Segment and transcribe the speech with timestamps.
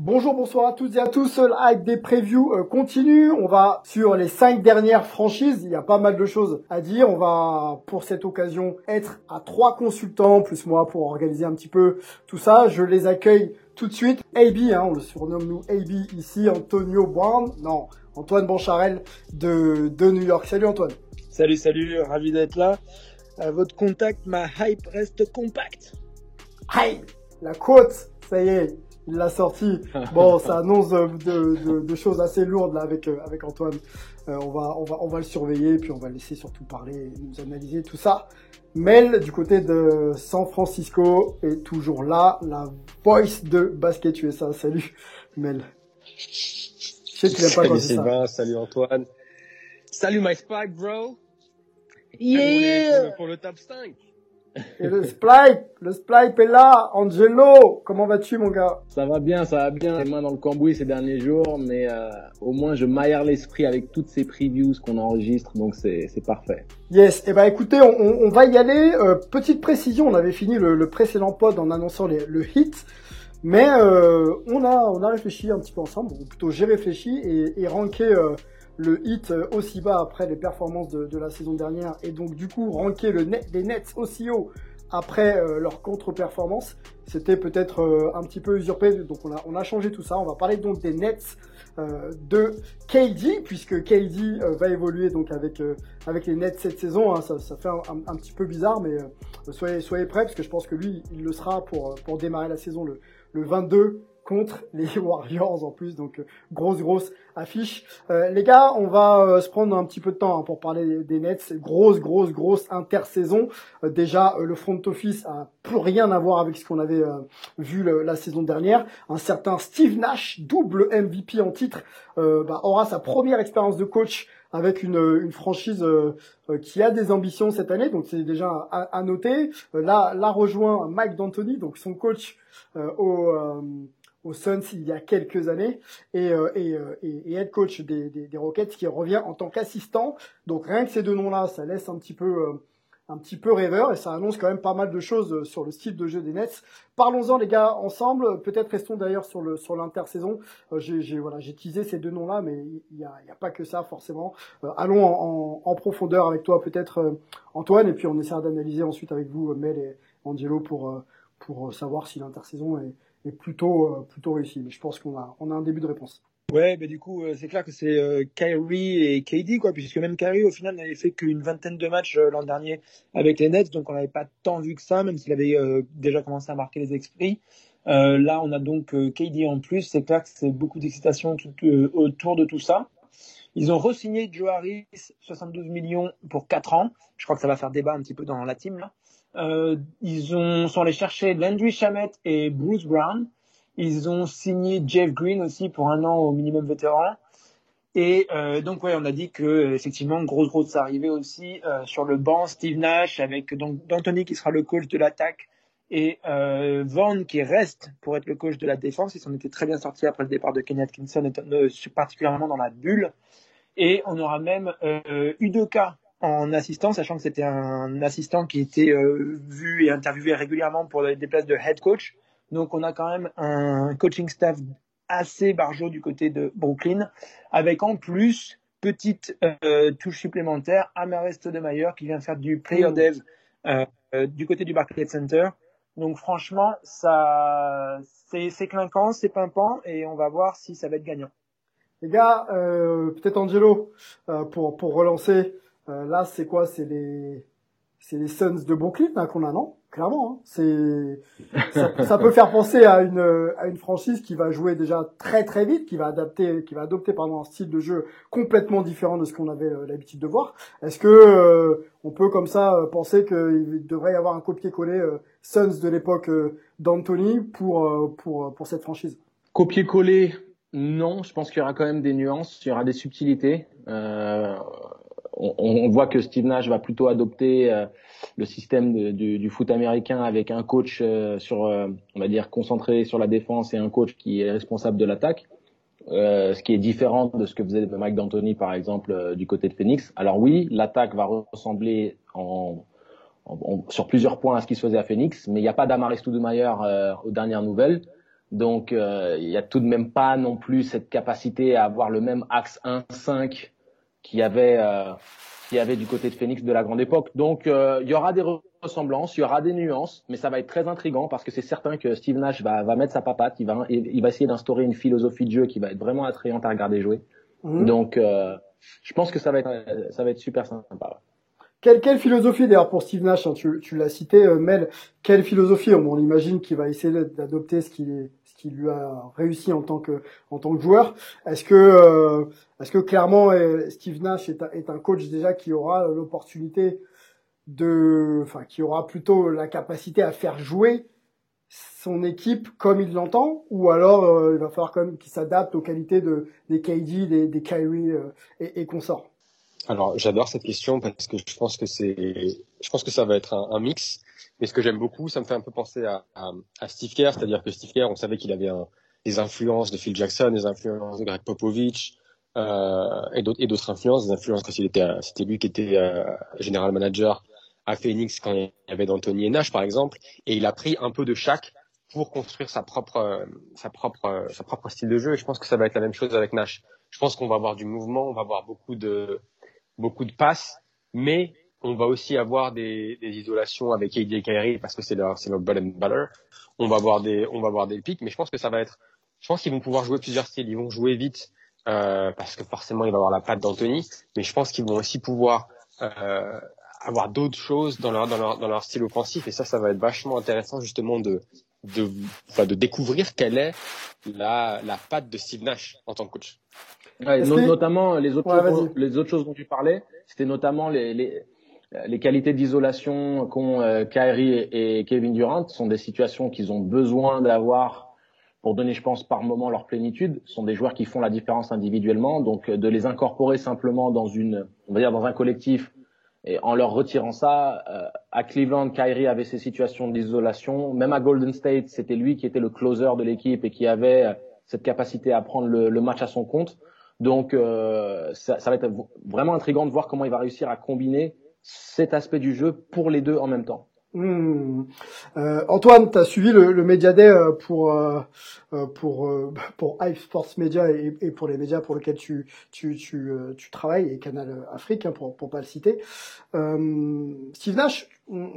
[0.00, 1.40] Bonjour, bonsoir à toutes et à tous.
[1.40, 3.32] Le hype des previews euh, continue.
[3.32, 5.62] On va sur les cinq dernières franchises.
[5.64, 7.10] Il y a pas mal de choses à dire.
[7.10, 11.66] On va, pour cette occasion, être à trois consultants, plus moi, pour organiser un petit
[11.66, 12.68] peu tout ça.
[12.68, 14.22] Je les accueille tout de suite.
[14.36, 17.50] AB, hein, on le surnomme nous AB ici, Antonio Brown.
[17.60, 20.46] Non, Antoine Bancharel de, de New York.
[20.46, 20.92] Salut Antoine.
[21.32, 22.78] Salut, salut, ravi d'être là.
[23.36, 25.94] À votre contact, ma hype reste compacte.
[26.72, 27.10] Hype
[27.42, 28.76] La côte, ça y est,
[29.08, 29.80] il l'a sorti.
[30.12, 33.74] Bon, ça annonce de, de, de- de choses assez lourdes là avec euh, avec Antoine.
[34.28, 36.94] Euh, on va on va on va le surveiller puis on va laisser surtout parler
[36.94, 38.28] et nous analyser tout ça.
[38.74, 42.66] Mel du côté de San Francisco est toujours là, la
[43.02, 44.52] voice de Basket USA.
[44.52, 44.94] Salut
[45.36, 45.64] Mel.
[46.04, 47.86] Je sais que tu n'aimes pas Salut ça.
[47.88, 49.06] Sylvain, salut Antoine.
[49.90, 51.16] Salut my spike bro.
[52.20, 53.06] Yeah.
[53.08, 53.94] Pour, pour le top 5.
[54.80, 56.90] Et le Splipe, le Splipe est là.
[56.94, 58.80] Angelo, comment vas-tu mon gars?
[58.88, 60.02] Ça va bien, ça va bien.
[60.02, 63.66] Les mains dans le cambouis ces derniers jours, mais euh, au moins je maillère l'esprit
[63.66, 66.64] avec toutes ces previews qu'on enregistre, donc c'est c'est parfait.
[66.90, 68.92] Yes, et ben écoutez, on, on- on va y aller.
[68.94, 72.74] Euh, petite précision, on avait fini le, le précédent pod en annonçant les- le hit,
[73.42, 77.18] mais euh, on a on a réfléchi un petit peu ensemble, ou plutôt j'ai réfléchi
[77.22, 78.34] et, et ranké euh,
[78.78, 82.34] le hit euh, aussi bas après les performances de, de la saison dernière, et donc
[82.34, 84.50] du coup ranké le net, les Nets aussi haut
[84.90, 89.54] après euh, leur contre-performance, c'était peut-être euh, un petit peu usurpé, donc on a on
[89.54, 90.16] a changé tout ça.
[90.18, 91.36] On va parler donc des Nets
[91.78, 92.54] euh, de
[92.86, 97.14] KD, puisque KD euh, va évoluer donc avec euh, avec les Nets cette saison.
[97.14, 97.20] hein.
[97.20, 98.96] ça, ça fait un, un- petit peu bizarre, mais
[99.50, 102.48] soyez soyez prêts parce que je pense que lui, il le sera pour pour démarrer
[102.48, 102.98] la saison le
[103.32, 107.84] le 22 contre les Warriors en plus, donc euh, grosse grosse affiche.
[108.10, 110.60] Euh, les gars, on va euh, se prendre un petit peu de temps hein, pour
[110.60, 111.54] parler des Nets.
[111.54, 113.48] Grosse grosse grosse intersaison.
[113.84, 117.02] Euh, déjà, euh, le front office a plus rien à voir avec ce qu'on avait
[117.02, 117.16] euh,
[117.56, 118.84] vu la saison dernière.
[119.08, 121.82] Un certain Steve Nash, double MVP en titre,
[122.16, 127.10] bah, aura sa première expérience de coach avec une, une franchise euh, qui a des
[127.10, 129.50] ambitions cette année, donc c'est déjà à, à noter.
[129.74, 132.38] Là, là rejoint Mike D'Antoni, donc son coach
[132.76, 133.60] euh, au, euh,
[134.24, 135.80] aux Suns il y a quelques années
[136.12, 139.34] et, euh, et, euh, et, et head coach des, des, des Rockets qui revient en
[139.34, 140.16] tant qu'assistant.
[140.46, 142.52] Donc rien que ces deux noms-là, ça laisse un petit peu euh,
[143.10, 145.64] un petit peu rêveur et ça annonce quand même pas mal de choses euh, sur
[145.64, 146.62] le style de jeu des Nets.
[146.94, 148.42] Parlons-en les gars ensemble.
[148.42, 150.40] Peut-être restons d'ailleurs sur le sur l'intersaison.
[150.72, 153.50] Euh, j'ai voilà j'ai teasé ces deux noms-là, mais il y a, y a pas
[153.50, 154.34] que ça forcément.
[154.62, 157.18] Euh, allons en, en, profondeur avec toi peut-être
[157.54, 161.02] Antoine et puis on essaiera d'analyser ensuite avec vous Mel et Angelo pour
[161.38, 162.92] pour savoir si l'intersaison est,
[163.24, 164.60] est plutôt euh, plutôt réussie.
[164.60, 166.22] Mais je pense qu'on a un début de réponse.
[166.50, 170.16] Ouais, mais du coup, euh, c'est clair que c'est euh, Kyrie et KD, puisque même
[170.16, 172.80] Kyrie, au final, n'avait fait qu'une vingtaine de matchs euh, l'an dernier
[173.12, 175.54] avec les Nets, donc on n'avait pas tant vu que ça, même s'il avait
[175.94, 177.40] déjà commencé à marquer les esprits.
[177.84, 179.82] Là, on a donc KD en plus.
[179.82, 181.36] C'est clair que c'est beaucoup d'excitation
[181.92, 182.88] autour de tout ça.
[183.54, 184.86] Ils ont re-signé Joe Harris,
[185.20, 186.90] 72 millions pour 4 ans.
[187.18, 188.78] Je crois que ça va faire débat un petit peu dans la team.
[188.78, 188.92] Là.
[189.36, 193.28] Euh, ils ont, sont allés chercher Landry Shamet et Bruce Brown.
[193.76, 197.14] Ils ont signé Jeff Green aussi pour un an au minimum vétéran.
[197.94, 202.04] Et euh, donc ouais, on a dit que effectivement grosse grosse arrivée aussi euh, sur
[202.04, 205.48] le banc Steve Nash avec donc d'Anthony qui sera le coach de l'attaque
[205.90, 209.14] et euh, Vaughn qui reste pour être le coach de la défense.
[209.14, 211.32] Ils s'en étaient très bien sortis après le départ de Kenny Atkinson,
[211.94, 213.12] particulièrement dans la bulle.
[213.76, 214.72] Et on aura même
[215.40, 220.86] Udoka en assistant, sachant que c'était un assistant qui était euh, vu et interviewé régulièrement
[220.86, 222.16] pour des places de head coach.
[222.50, 224.56] Donc on a quand même un coaching staff
[225.08, 227.10] assez barjot du côté de Brooklyn,
[227.50, 232.92] avec en plus petite euh, touche supplémentaire, Amarest de Mayer qui vient faire du player
[232.92, 233.18] dev
[233.66, 235.50] euh, euh, du côté du Barclays Center.
[235.96, 237.98] Donc franchement, ça,
[238.30, 241.30] c'est c'est clinquant, c'est pimpant, et on va voir si ça va être gagnant.
[242.02, 243.92] Les gars, euh, peut-être Angelo
[244.28, 245.54] euh, pour pour relancer.
[245.88, 246.66] Là, c'est quoi?
[246.66, 247.44] C'est les
[248.00, 249.74] c'est les Suns de Brooklyn hein, qu'on a, non?
[249.90, 250.40] Clairement, hein.
[250.44, 251.22] c'est
[251.72, 253.20] ça, ça, peut faire penser à une
[253.56, 256.82] à une franchise qui va jouer déjà très très vite, qui va adapter, qui va
[256.82, 260.26] adopter pardon un style de jeu complètement différent de ce qu'on avait euh, l'habitude de
[260.26, 260.54] voir.
[260.82, 265.02] Est-ce que euh, on peut comme ça euh, penser qu'il devrait y avoir un copier-coller
[265.40, 266.30] Suns de l'époque
[266.78, 269.18] d'Anthony pour pour pour cette franchise?
[269.54, 270.34] Copier-coller,
[270.74, 271.22] non.
[271.22, 273.66] Je pense qu'il y aura quand même des nuances, il y aura des subtilités.
[273.88, 274.54] Euh,
[275.38, 277.86] on, voit que Steve Nash va plutôt adopter euh,
[278.36, 283.04] le système du, foot américain avec un coach euh, sur, euh, on va dire, concentré
[283.04, 285.46] sur la défense et un coach qui est responsable de l'attaque.
[286.08, 289.74] ce qui est différent de ce que faisait Mike D'Antoni par exemple du côté de
[289.74, 290.12] Phoenix.
[290.16, 292.84] Alors oui, l'attaque va ressembler en,
[293.88, 295.86] sur plusieurs points à ce qui se faisait à Phoenix, mais il n'y a pas
[295.86, 296.80] d'Amaris Stoudemire
[297.24, 298.00] aux dernières nouvelles.
[298.50, 302.22] Donc il n'y a tout de même pas non plus cette capacité à avoir le
[302.22, 303.70] même axe 1-5
[304.28, 305.12] qu'il y avait euh,
[305.72, 307.30] y avait du côté de Phoenix de la grande époque.
[307.34, 308.42] Donc euh, il y aura des
[308.82, 311.62] ressemblances, il y aura des nuances, mais ça va être très intrigant parce que c'est
[311.62, 314.84] certain que Steve Nash va, va mettre sa papate, il va il va essayer d'instaurer
[314.84, 317.20] une philosophie de jeu qui va être vraiment attrayante à regarder jouer.
[317.64, 317.86] Mhm.
[317.86, 318.56] Donc euh,
[319.02, 319.70] je pense que ça va être
[320.10, 321.20] ça va être super sympa.
[321.80, 324.88] Quelle, quelle philosophie d'ailleurs pour Steve Nash, hein, tu, tu l'as cité Mel,
[325.22, 329.72] quelle philosophie on, imagine qu'il va essayer d'adopter ce qu'il est qui lui a réussi
[329.72, 331.14] en tant que en tant que joueur.
[331.46, 332.44] Est-ce que euh,
[332.80, 337.00] est-ce que clairement euh, Steve Nash est un, est un coach déjà qui aura l'opportunité
[337.68, 341.06] de enfin qui aura plutôt la capacité à faire jouer
[341.68, 343.64] son équipe comme il l'entend?
[343.70, 347.28] Ou alors euh, il va falloir quand même qu'il s'adapte aux qualités de des KD,
[347.28, 348.10] des, des Kyrie
[348.58, 349.30] et, et consorts?
[349.86, 353.36] Alors j'adore cette question parce que je pense que c'est je pense que ça va
[353.36, 354.20] être un, mix
[354.60, 357.32] mais ce que j'aime beaucoup, ça me fait un peu penser à, à, Steve Kerr,
[357.34, 358.88] c'est-à-dire que Steve Kerr, on savait qu'il avait un,
[359.24, 362.16] des influences de Phil Jackson, des influences de Greg Popovich
[362.56, 363.04] euh,
[363.34, 366.24] et d'autres influences, des influences quand il était, c'était lui qui était euh,
[366.58, 367.44] général manager
[367.86, 370.96] à Phoenix quand il y avait d'Anthony et Nash par exemple, et il a pris
[371.00, 371.72] un peu de chaque
[372.12, 375.34] pour construire sa propre, sa propre, sa propre style de jeu.
[375.34, 376.82] Et je pense que ça va être la même chose avec Nash.
[377.10, 379.40] Je pense qu'on va avoir du mouvement, on va avoir beaucoup de,
[379.98, 380.78] beaucoup de passes,
[381.12, 381.52] mais
[381.82, 385.38] on va aussi avoir des, des isolations avec AD et Kyrie parce que c'est leur,
[385.38, 386.24] c'est leur bread and butter.
[386.78, 388.80] On va avoir des, on va avoir des pics, mais je pense que ça va
[388.80, 388.98] être,
[389.40, 390.68] je pense qu'ils vont pouvoir jouer plusieurs styles.
[390.68, 391.50] Ils vont jouer vite
[391.88, 394.96] euh, parce que forcément il va avoir la patte d'Anthony, mais je pense qu'ils vont
[394.96, 395.68] aussi pouvoir
[396.02, 396.60] euh,
[397.00, 399.90] avoir d'autres choses dans leur, dans leur, dans leur style offensif et ça, ça va
[399.90, 401.40] être vachement intéressant justement de,
[401.84, 402.10] de,
[402.50, 403.72] enfin, de découvrir quelle est
[404.26, 406.60] la, la patte de Steve Nash en tant que coach.
[407.24, 411.42] Ouais, notamment les autres, choses, les autres choses dont tu parlais, c'était notamment les, les
[412.06, 417.40] les qualités d'isolation qu'ont euh, Kyrie et, Kevin Durant sont des situations qu'ils ont besoin
[417.40, 418.14] d'avoir
[418.60, 420.42] pour donner, je pense, par moment leur plénitude.
[420.44, 424.10] Ce sont des joueurs qui font la différence individuellement, donc euh, de les incorporer simplement
[424.10, 425.92] dans une, on va dire, dans un collectif
[426.44, 430.92] et en leur retirant ça, euh, à Cleveland, Kyrie avait ces situations d'isolation.
[430.92, 434.38] Même à Golden State, c'était lui qui était le closer de l'équipe et qui avait
[434.66, 436.78] cette capacité à prendre le, le match à son compte.
[437.20, 437.56] Donc,
[438.34, 438.88] ça, ça va être
[439.26, 441.34] vraiment intriguant de voir comment il va réussir à combiner
[441.68, 443.88] cet aspect du jeu pour les deux en même temps.
[444.14, 444.84] Hmm.
[445.36, 448.22] Euh, Antoine, tu as suivi le, le Media Day euh, pour euh,
[448.94, 449.30] pour
[449.76, 453.70] pour Hype Sports Media et, et, pour les médias pour lesquels tu tu tu, tu
[453.70, 456.00] travailles et Canal Afrique hein, pour pour pas le citer.
[456.54, 458.08] Steve Nash,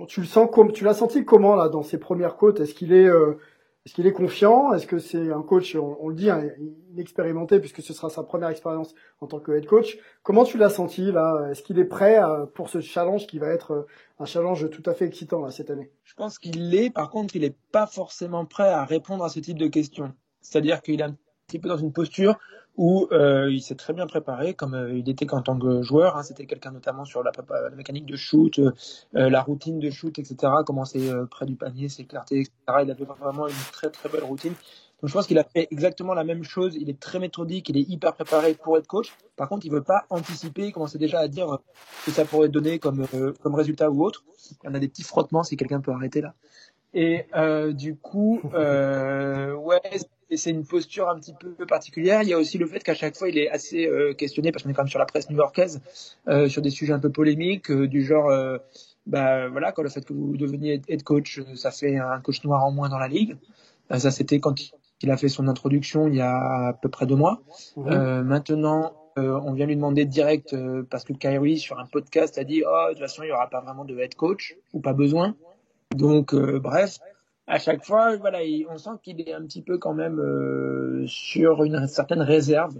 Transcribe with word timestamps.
tu 0.07 0.21
le 0.21 0.25
sens 0.25 0.49
comme 0.49 0.71
tu 0.71 0.85
l'as 0.85 0.93
senti 0.93 1.25
comment 1.25 1.55
là 1.55 1.67
dans 1.67 1.83
ses 1.83 1.97
premières 1.97 2.37
côtes? 2.37 2.61
Est-ce 2.61 2.73
qu'il 2.73 2.93
est, 2.93 3.09
est-ce 3.85 3.95
qu'il 3.95 4.05
est 4.05 4.13
confiant? 4.13 4.73
Est-ce 4.73 4.85
que 4.85 4.99
c'est 4.99 5.31
un 5.31 5.41
coach, 5.41 5.75
on, 5.75 6.07
le 6.09 6.13
dit, 6.13 6.29
hein, 6.29 6.43
inexpérimenté 6.93 7.59
puisque 7.59 7.81
ce 7.81 7.93
sera 7.93 8.11
sa 8.11 8.21
première 8.21 8.49
expérience 8.49 8.93
en 9.21 9.27
tant 9.27 9.39
que 9.39 9.51
head 9.53 9.65
coach 9.65 9.97
Comment 10.21 10.43
tu 10.43 10.59
l'as 10.59 10.69
senti 10.69 11.11
là? 11.11 11.47
Est-ce 11.49 11.63
qu'il 11.63 11.79
est 11.79 11.85
prêt 11.85 12.21
pour 12.53 12.69
ce 12.69 12.79
challenge 12.79 13.25
qui 13.25 13.39
va 13.39 13.47
être 13.47 13.71
euh, 13.71 13.87
un 14.19 14.25
challenge 14.25 14.69
tout 14.69 14.83
à 14.85 14.93
fait 14.93 15.05
excitant 15.05 15.41
là, 15.41 15.49
cette 15.49 15.71
année? 15.71 15.89
Je 16.03 16.13
pense 16.13 16.37
qu'il 16.37 16.69
l'est. 16.69 16.91
Par 16.91 17.09
contre, 17.09 17.35
il 17.35 17.41
n'est 17.41 17.55
pas 17.71 17.87
forcément 17.87 18.45
prêt 18.45 18.69
à 18.69 18.85
répondre 18.85 19.23
à 19.23 19.29
ce 19.29 19.39
type 19.39 19.57
de 19.57 19.67
questions. 19.67 20.13
C'est-à-dire 20.41 20.83
qu'il 20.83 21.01
est 21.01 21.05
un 21.05 21.15
petit 21.47 21.57
peu 21.57 21.67
dans 21.67 21.77
une 21.77 21.91
posture 21.91 22.37
où 22.77 23.07
euh, 23.11 23.51
il 23.51 23.61
s'est 23.61 23.75
très 23.75 23.93
bien 23.93 24.07
préparé, 24.07 24.53
comme 24.53 24.73
euh, 24.73 24.97
il 24.97 25.09
était 25.09 25.25
qu'en 25.25 25.41
tant 25.41 25.57
que 25.57 25.81
joueur. 25.81 26.17
Hein, 26.17 26.23
C'était 26.23 26.45
quelqu'un 26.45 26.71
notamment 26.71 27.05
sur 27.05 27.23
la, 27.23 27.31
la, 27.49 27.69
mécanique 27.71 28.05
de 28.05 28.15
shoot, 28.15 28.59
euh, 28.59 28.71
la 29.13 29.41
routine 29.41 29.79
de 29.79 29.89
shoot, 29.89 30.17
etc. 30.17 30.53
Comment 30.65 30.85
c'est 30.85 31.09
près 31.29 31.45
du 31.45 31.55
panier, 31.55 31.87
clarté, 32.07 32.39
etc. 32.41 32.53
Il 32.83 32.91
avait 32.91 33.05
vraiment 33.05 33.47
une 33.47 33.53
très 33.71 33.89
très 33.89 34.09
belle 34.09 34.23
routine. 34.23 34.53
Donc 35.01 35.09
je 35.09 35.13
pense 35.13 35.25
qu'il 35.25 35.39
a 35.39 35.43
fait 35.43 35.67
exactement 35.71 36.13
la 36.13 36.23
même 36.23 36.43
chose. 36.43 36.75
Il 36.75 36.89
est 36.89 36.99
très 36.99 37.17
méthodique, 37.17 37.69
il 37.69 37.77
est 37.77 37.89
hyper 37.89 38.13
préparé 38.13 38.53
pour 38.53 38.77
être 38.77 38.85
coach. 38.85 39.11
Par 39.35 39.49
contre, 39.49 39.65
il 39.65 39.71
veut 39.71 39.83
pas 39.83 40.05
anticiper, 40.11 40.67
il 40.67 40.71
commence 40.71 40.95
déjà 40.95 41.19
à 41.19 41.27
dire 41.27 41.57
que 42.05 42.11
ça 42.11 42.23
pourrait 42.23 42.49
donner 42.49 42.77
comme 42.77 43.07
comme 43.41 43.55
résultat 43.55 43.89
ou 43.89 44.05
autre. 44.05 44.23
Il 44.63 44.67
y 44.67 44.69
en 44.69 44.75
a 44.75 44.79
des 44.79 44.87
petits 44.87 45.03
frottements 45.03 45.43
si 45.43 45.57
quelqu'un 45.57 45.81
peut 45.81 45.91
arrêter 45.91 46.21
là. 46.21 46.35
Et 46.93 47.25
euh, 47.35 47.71
du 47.73 47.95
coup, 47.95 48.41
euh, 48.53 49.53
ouais, 49.53 49.79
c'est 50.37 50.51
une 50.51 50.65
posture 50.65 51.09
un 51.09 51.19
petit 51.19 51.33
peu 51.33 51.65
particulière. 51.65 52.21
Il 52.23 52.29
y 52.29 52.33
a 52.33 52.37
aussi 52.37 52.57
le 52.57 52.65
fait 52.65 52.79
qu'à 52.79 52.93
chaque 52.93 53.17
fois, 53.17 53.29
il 53.29 53.37
est 53.37 53.49
assez 53.49 53.87
euh, 53.87 54.13
questionné, 54.13 54.51
parce 54.51 54.63
qu'on 54.63 54.69
est 54.69 54.73
quand 54.73 54.83
même 54.83 54.89
sur 54.89 54.99
la 54.99 55.05
presse 55.05 55.29
new-yorkaise, 55.29 55.81
euh, 56.27 56.47
sur 56.47 56.61
des 56.61 56.69
sujets 56.69 56.93
un 56.93 56.99
peu 56.99 57.11
polémiques, 57.11 57.71
euh, 57.71 57.87
du 57.87 58.03
genre, 58.03 58.29
euh, 58.29 58.57
bah 59.05 59.49
voilà, 59.49 59.71
quand 59.71 59.83
le 59.83 59.89
fait 59.89 60.05
que 60.05 60.13
vous 60.13 60.37
deveniez 60.37 60.81
head 60.87 61.03
coach, 61.03 61.41
ça 61.55 61.71
fait 61.71 61.97
un 61.97 62.19
coach 62.21 62.43
noir 62.43 62.63
en 62.63 62.71
moins 62.71 62.89
dans 62.89 62.99
la 62.99 63.07
ligue. 63.07 63.35
ça, 63.89 64.11
c'était 64.11 64.39
quand 64.39 64.55
il 65.01 65.09
a 65.11 65.17
fait 65.17 65.27
son 65.27 65.47
introduction 65.47 66.07
il 66.07 66.15
y 66.15 66.21
a 66.21 66.67
à 66.67 66.73
peu 66.73 66.87
près 66.87 67.07
deux 67.07 67.15
mois. 67.15 67.41
Mmh. 67.75 68.21
maintenant, 68.21 68.93
on 69.17 69.53
vient 69.53 69.65
lui 69.65 69.75
demander 69.75 70.05
direct, 70.05 70.55
parce 70.89 71.03
que 71.03 71.13
Kyrie, 71.13 71.57
sur 71.57 71.79
un 71.79 71.87
podcast, 71.87 72.37
a 72.37 72.43
dit, 72.43 72.63
oh, 72.65 72.85
de 72.89 72.93
toute 72.93 72.99
façon, 72.99 73.23
il 73.23 73.27
n'y 73.27 73.31
aura 73.31 73.49
pas 73.49 73.61
vraiment 73.61 73.85
de 73.85 73.97
head 73.97 74.13
coach, 74.13 74.55
ou 74.71 74.79
pas 74.79 74.93
besoin. 74.93 75.35
Donc, 75.95 76.33
euh, 76.33 76.59
bref, 76.59 76.99
à 77.47 77.59
chaque 77.59 77.83
fois, 77.83 78.15
voilà, 78.17 78.39
on 78.69 78.77
sent 78.77 78.91
qu'il 79.03 79.21
est 79.21 79.33
un 79.33 79.41
petit 79.41 79.61
peu 79.61 79.77
quand 79.77 79.93
même 79.93 80.19
euh, 80.19 81.05
sur 81.07 81.63
une 81.63 81.85
certaine 81.87 82.21
réserve 82.21 82.79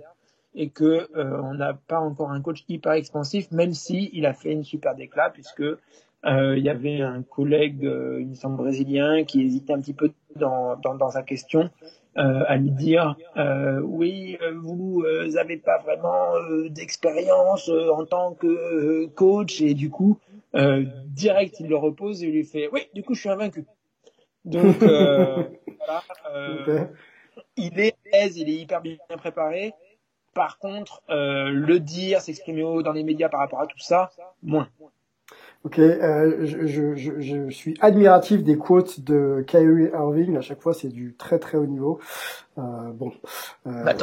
et 0.56 0.70
que 0.70 1.08
euh, 1.16 1.42
on 1.44 1.56
n'a 1.56 1.74
pas 1.74 2.00
encore 2.00 2.32
un 2.32 2.42
coach 2.42 2.64
hyper 2.70 2.94
expansif, 2.94 3.52
même 3.52 3.74
si 3.74 4.10
il 4.14 4.26
a 4.26 4.34
fait 4.34 4.52
une 4.52 4.64
super 4.64 4.96
déclat 4.96 5.30
puisque 5.30 5.64
il 6.24 6.60
y 6.60 6.70
avait 6.70 7.02
un 7.02 7.24
collègue, 7.24 7.82
il 7.82 8.28
me 8.28 8.36
semble 8.36 8.58
brésilien, 8.58 9.24
qui 9.24 9.42
hésitait 9.42 9.74
un 9.74 9.82
petit 9.82 9.96
peu 9.96 10.12
dans, 10.36 10.76
dans, 10.78 11.10
sa 11.10 11.24
question 11.24 11.72
à 12.14 12.58
lui 12.58 12.70
dire 12.70 13.16
oui, 13.82 14.38
vous 14.62 15.04
n'avez 15.34 15.58
pas 15.58 15.80
vraiment 15.80 16.34
d'expérience 16.70 17.70
en 17.70 18.06
tant 18.06 18.36
que 18.36 19.08
coach 19.16 19.62
et 19.62 19.74
du 19.74 19.90
coup 19.90 20.20
direct 20.54 21.60
il 21.60 21.68
le 21.68 21.76
repose 21.76 22.24
et 22.24 22.28
il 22.28 22.34
lui 22.34 22.44
fait 22.44 22.70
oui, 22.72 22.82
du 22.94 23.04
coup 23.04 23.14
je 23.14 23.22
suis 23.22 23.30
invaincu. 23.30 23.66
Donc 24.46 24.78
voilà, 24.80 26.04
il 27.58 27.80
est 27.80 27.96
aise, 28.12 28.38
il 28.38 28.50
est 28.50 28.56
hyper 28.56 28.82
bien 28.82 28.98
préparé. 29.18 29.74
Par 30.34 30.60
contre, 30.60 31.02
le 31.10 31.80
dire, 31.80 32.22
s'exprimer 32.22 32.64
dans 32.84 32.94
les 32.94 33.04
médias 33.04 33.30
par 33.30 33.42
rapport 33.42 33.62
à 33.62 33.68
tout 33.68 33.80
ça, 33.80 34.12
moins. 34.42 34.70
Ok, 35.64 35.78
euh, 35.78 36.44
je, 36.44 36.66
je, 36.66 36.96
je, 36.96 37.20
je, 37.20 37.50
suis 37.52 37.78
admiratif 37.82 38.44
des 38.44 38.58
quotes 38.58 39.02
de 39.02 39.46
Kyrie 39.46 39.92
Irving. 39.94 40.36
À 40.36 40.42
chaque 40.42 40.60
fois, 40.60 40.74
c'est 40.74 40.90
du 40.90 41.14
très 41.16 41.38
très 41.38 41.56
haut 41.60 41.68
niveau. 41.68 42.00
Euh, 42.58 42.62
bon. 42.94 43.12
Euh, 43.68 43.84
bah, 43.84 43.94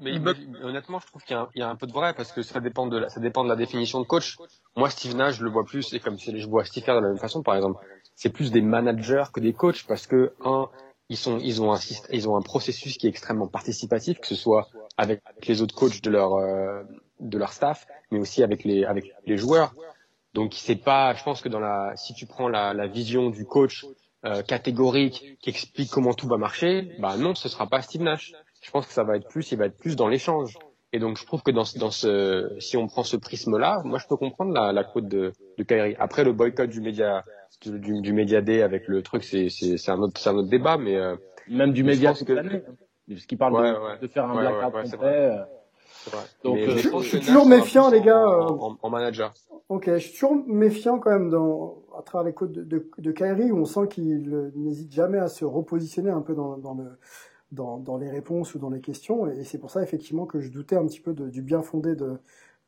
mais, 0.00 0.18
honnêtement, 0.62 1.00
je 1.00 1.06
trouve 1.06 1.22
qu'il 1.24 1.36
y, 1.54 1.58
y, 1.58 1.62
a 1.62 1.68
un 1.68 1.76
peu 1.76 1.86
de 1.86 1.92
vrai 1.92 2.14
parce 2.14 2.32
que 2.32 2.42
ça 2.42 2.60
dépend 2.60 2.86
de 2.86 2.98
la, 2.98 3.08
ça 3.08 3.20
dépend 3.20 3.44
de 3.44 3.48
la 3.48 3.56
définition 3.56 4.00
de 4.00 4.06
coach. 4.06 4.36
Moi, 4.76 4.90
Steve 4.90 5.16
Nash, 5.16 5.36
je 5.36 5.44
le 5.44 5.50
vois 5.50 5.64
plus, 5.64 5.92
et 5.92 6.00
comme 6.00 6.18
je 6.18 6.46
vois 6.46 6.64
Steve 6.64 6.84
Kerr 6.84 6.94
de 6.96 7.00
la 7.00 7.08
même 7.08 7.18
façon, 7.18 7.42
par 7.42 7.56
exemple, 7.56 7.84
c'est 8.14 8.30
plus 8.30 8.50
des 8.50 8.62
managers 8.62 9.24
que 9.32 9.40
des 9.40 9.52
coachs 9.52 9.86
parce 9.86 10.06
que 10.06 10.32
un, 10.44 10.68
ils 11.08 11.16
sont, 11.16 11.38
ils 11.38 11.62
ont 11.62 11.72
un, 11.72 11.78
ils 12.10 12.28
ont 12.28 12.36
un 12.36 12.42
processus 12.42 12.98
qui 12.98 13.06
est 13.06 13.10
extrêmement 13.10 13.48
participatif, 13.48 14.20
que 14.20 14.26
ce 14.26 14.34
soit 14.34 14.68
avec 14.96 15.22
les 15.46 15.62
autres 15.62 15.74
coachs 15.74 16.02
de 16.02 16.10
leur, 16.10 16.34
euh, 16.34 16.82
de 17.20 17.38
leur 17.38 17.52
staff, 17.52 17.86
mais 18.10 18.18
aussi 18.18 18.42
avec 18.42 18.64
les 18.64 18.84
avec 18.84 19.12
les 19.26 19.36
joueurs. 19.36 19.74
Donc 20.34 20.52
c'est 20.54 20.76
pas, 20.76 21.14
je 21.14 21.24
pense 21.24 21.40
que 21.40 21.48
dans 21.48 21.60
la, 21.60 21.96
si 21.96 22.14
tu 22.14 22.26
prends 22.26 22.48
la, 22.48 22.74
la 22.74 22.86
vision 22.86 23.30
du 23.30 23.44
coach 23.44 23.86
euh, 24.24 24.42
catégorique 24.42 25.38
qui 25.40 25.50
explique 25.50 25.90
comment 25.90 26.12
tout 26.12 26.28
va 26.28 26.36
marcher, 26.36 26.96
bah 26.98 27.16
non, 27.16 27.34
ce 27.34 27.48
sera 27.48 27.66
pas 27.66 27.80
Steve 27.80 28.02
Nash. 28.02 28.32
Je 28.60 28.70
pense 28.70 28.86
que 28.86 28.92
ça 28.92 29.04
va 29.04 29.16
être 29.16 29.28
plus, 29.28 29.50
il 29.52 29.58
va 29.58 29.66
être 29.66 29.78
plus 29.78 29.96
dans 29.96 30.08
l'échange. 30.08 30.56
Et 30.92 30.98
donc 30.98 31.18
je 31.18 31.26
trouve 31.26 31.42
que 31.42 31.50
dans, 31.50 31.64
dans 31.76 31.90
ce, 31.90 32.56
si 32.60 32.76
on 32.76 32.86
prend 32.86 33.04
ce 33.04 33.16
prisme-là, 33.16 33.82
moi 33.84 33.98
je 33.98 34.06
peux 34.06 34.16
comprendre 34.16 34.52
la, 34.52 34.72
la 34.72 34.84
quote 34.84 35.06
de, 35.06 35.32
de 35.58 35.62
Kyrie. 35.62 35.96
Après 35.98 36.24
le 36.24 36.32
boycott 36.32 36.68
du 36.68 36.80
média 36.80 37.24
du, 37.60 38.00
du 38.00 38.12
média 38.12 38.40
D 38.40 38.62
avec 38.62 38.88
le 38.88 39.02
truc, 39.02 39.22
c'est 39.22 39.50
c'est 39.50 39.90
un 39.90 39.98
autre 39.98 40.18
c'est 40.18 40.30
un 40.30 40.36
autre 40.36 40.48
débat, 40.48 40.78
mais 40.78 40.96
euh, 40.96 41.16
même 41.48 41.72
du 41.72 41.84
média 41.84 42.14
que, 42.14 42.18
ce 43.16 43.26
qui 43.26 43.36
parle 43.36 43.54
de, 43.54 44.00
de, 44.00 44.06
faire 44.06 44.24
un 44.24 44.34
blackout 44.34 44.90
complet. 44.90 45.38
Donc, 46.44 46.58
euh, 46.58 46.76
je, 46.76 47.08
suis 47.08 47.20
toujours 47.20 47.46
méfiant, 47.46 47.90
les 47.90 48.00
gars. 48.00 48.26
En, 48.26 48.78
en, 48.80 48.90
manager. 48.90 49.32
Ok, 49.68 49.84
je 49.86 49.98
suis 49.98 50.12
toujours 50.12 50.36
méfiant 50.46 50.98
quand 50.98 51.10
même 51.10 51.28
dans, 51.28 51.82
à 51.98 52.02
travers 52.02 52.26
les 52.26 52.32
codes 52.32 52.52
de, 52.52 52.62
de, 52.64 52.90
de 52.98 53.12
Kyrie, 53.12 53.50
où 53.52 53.58
on 53.58 53.64
sent 53.64 53.88
qu'il 53.90 54.50
n'hésite 54.56 54.92
jamais 54.92 55.18
à 55.18 55.28
se 55.28 55.44
repositionner 55.44 56.10
un 56.10 56.22
peu 56.22 56.34
dans, 56.34 56.56
dans, 56.56 56.74
le, 56.74 56.98
dans, 57.52 57.78
dans 57.78 57.96
les 57.96 58.10
réponses 58.10 58.54
ou 58.54 58.58
dans 58.58 58.70
les 58.70 58.80
questions. 58.80 59.26
Et 59.28 59.44
c'est 59.44 59.58
pour 59.58 59.70
ça, 59.70 59.82
effectivement, 59.82 60.26
que 60.26 60.40
je 60.40 60.50
doutais 60.50 60.76
un 60.76 60.86
petit 60.86 61.00
peu 61.00 61.14
de, 61.14 61.28
du 61.28 61.42
bien 61.42 61.62
fondé 61.62 61.94
de, 61.94 62.18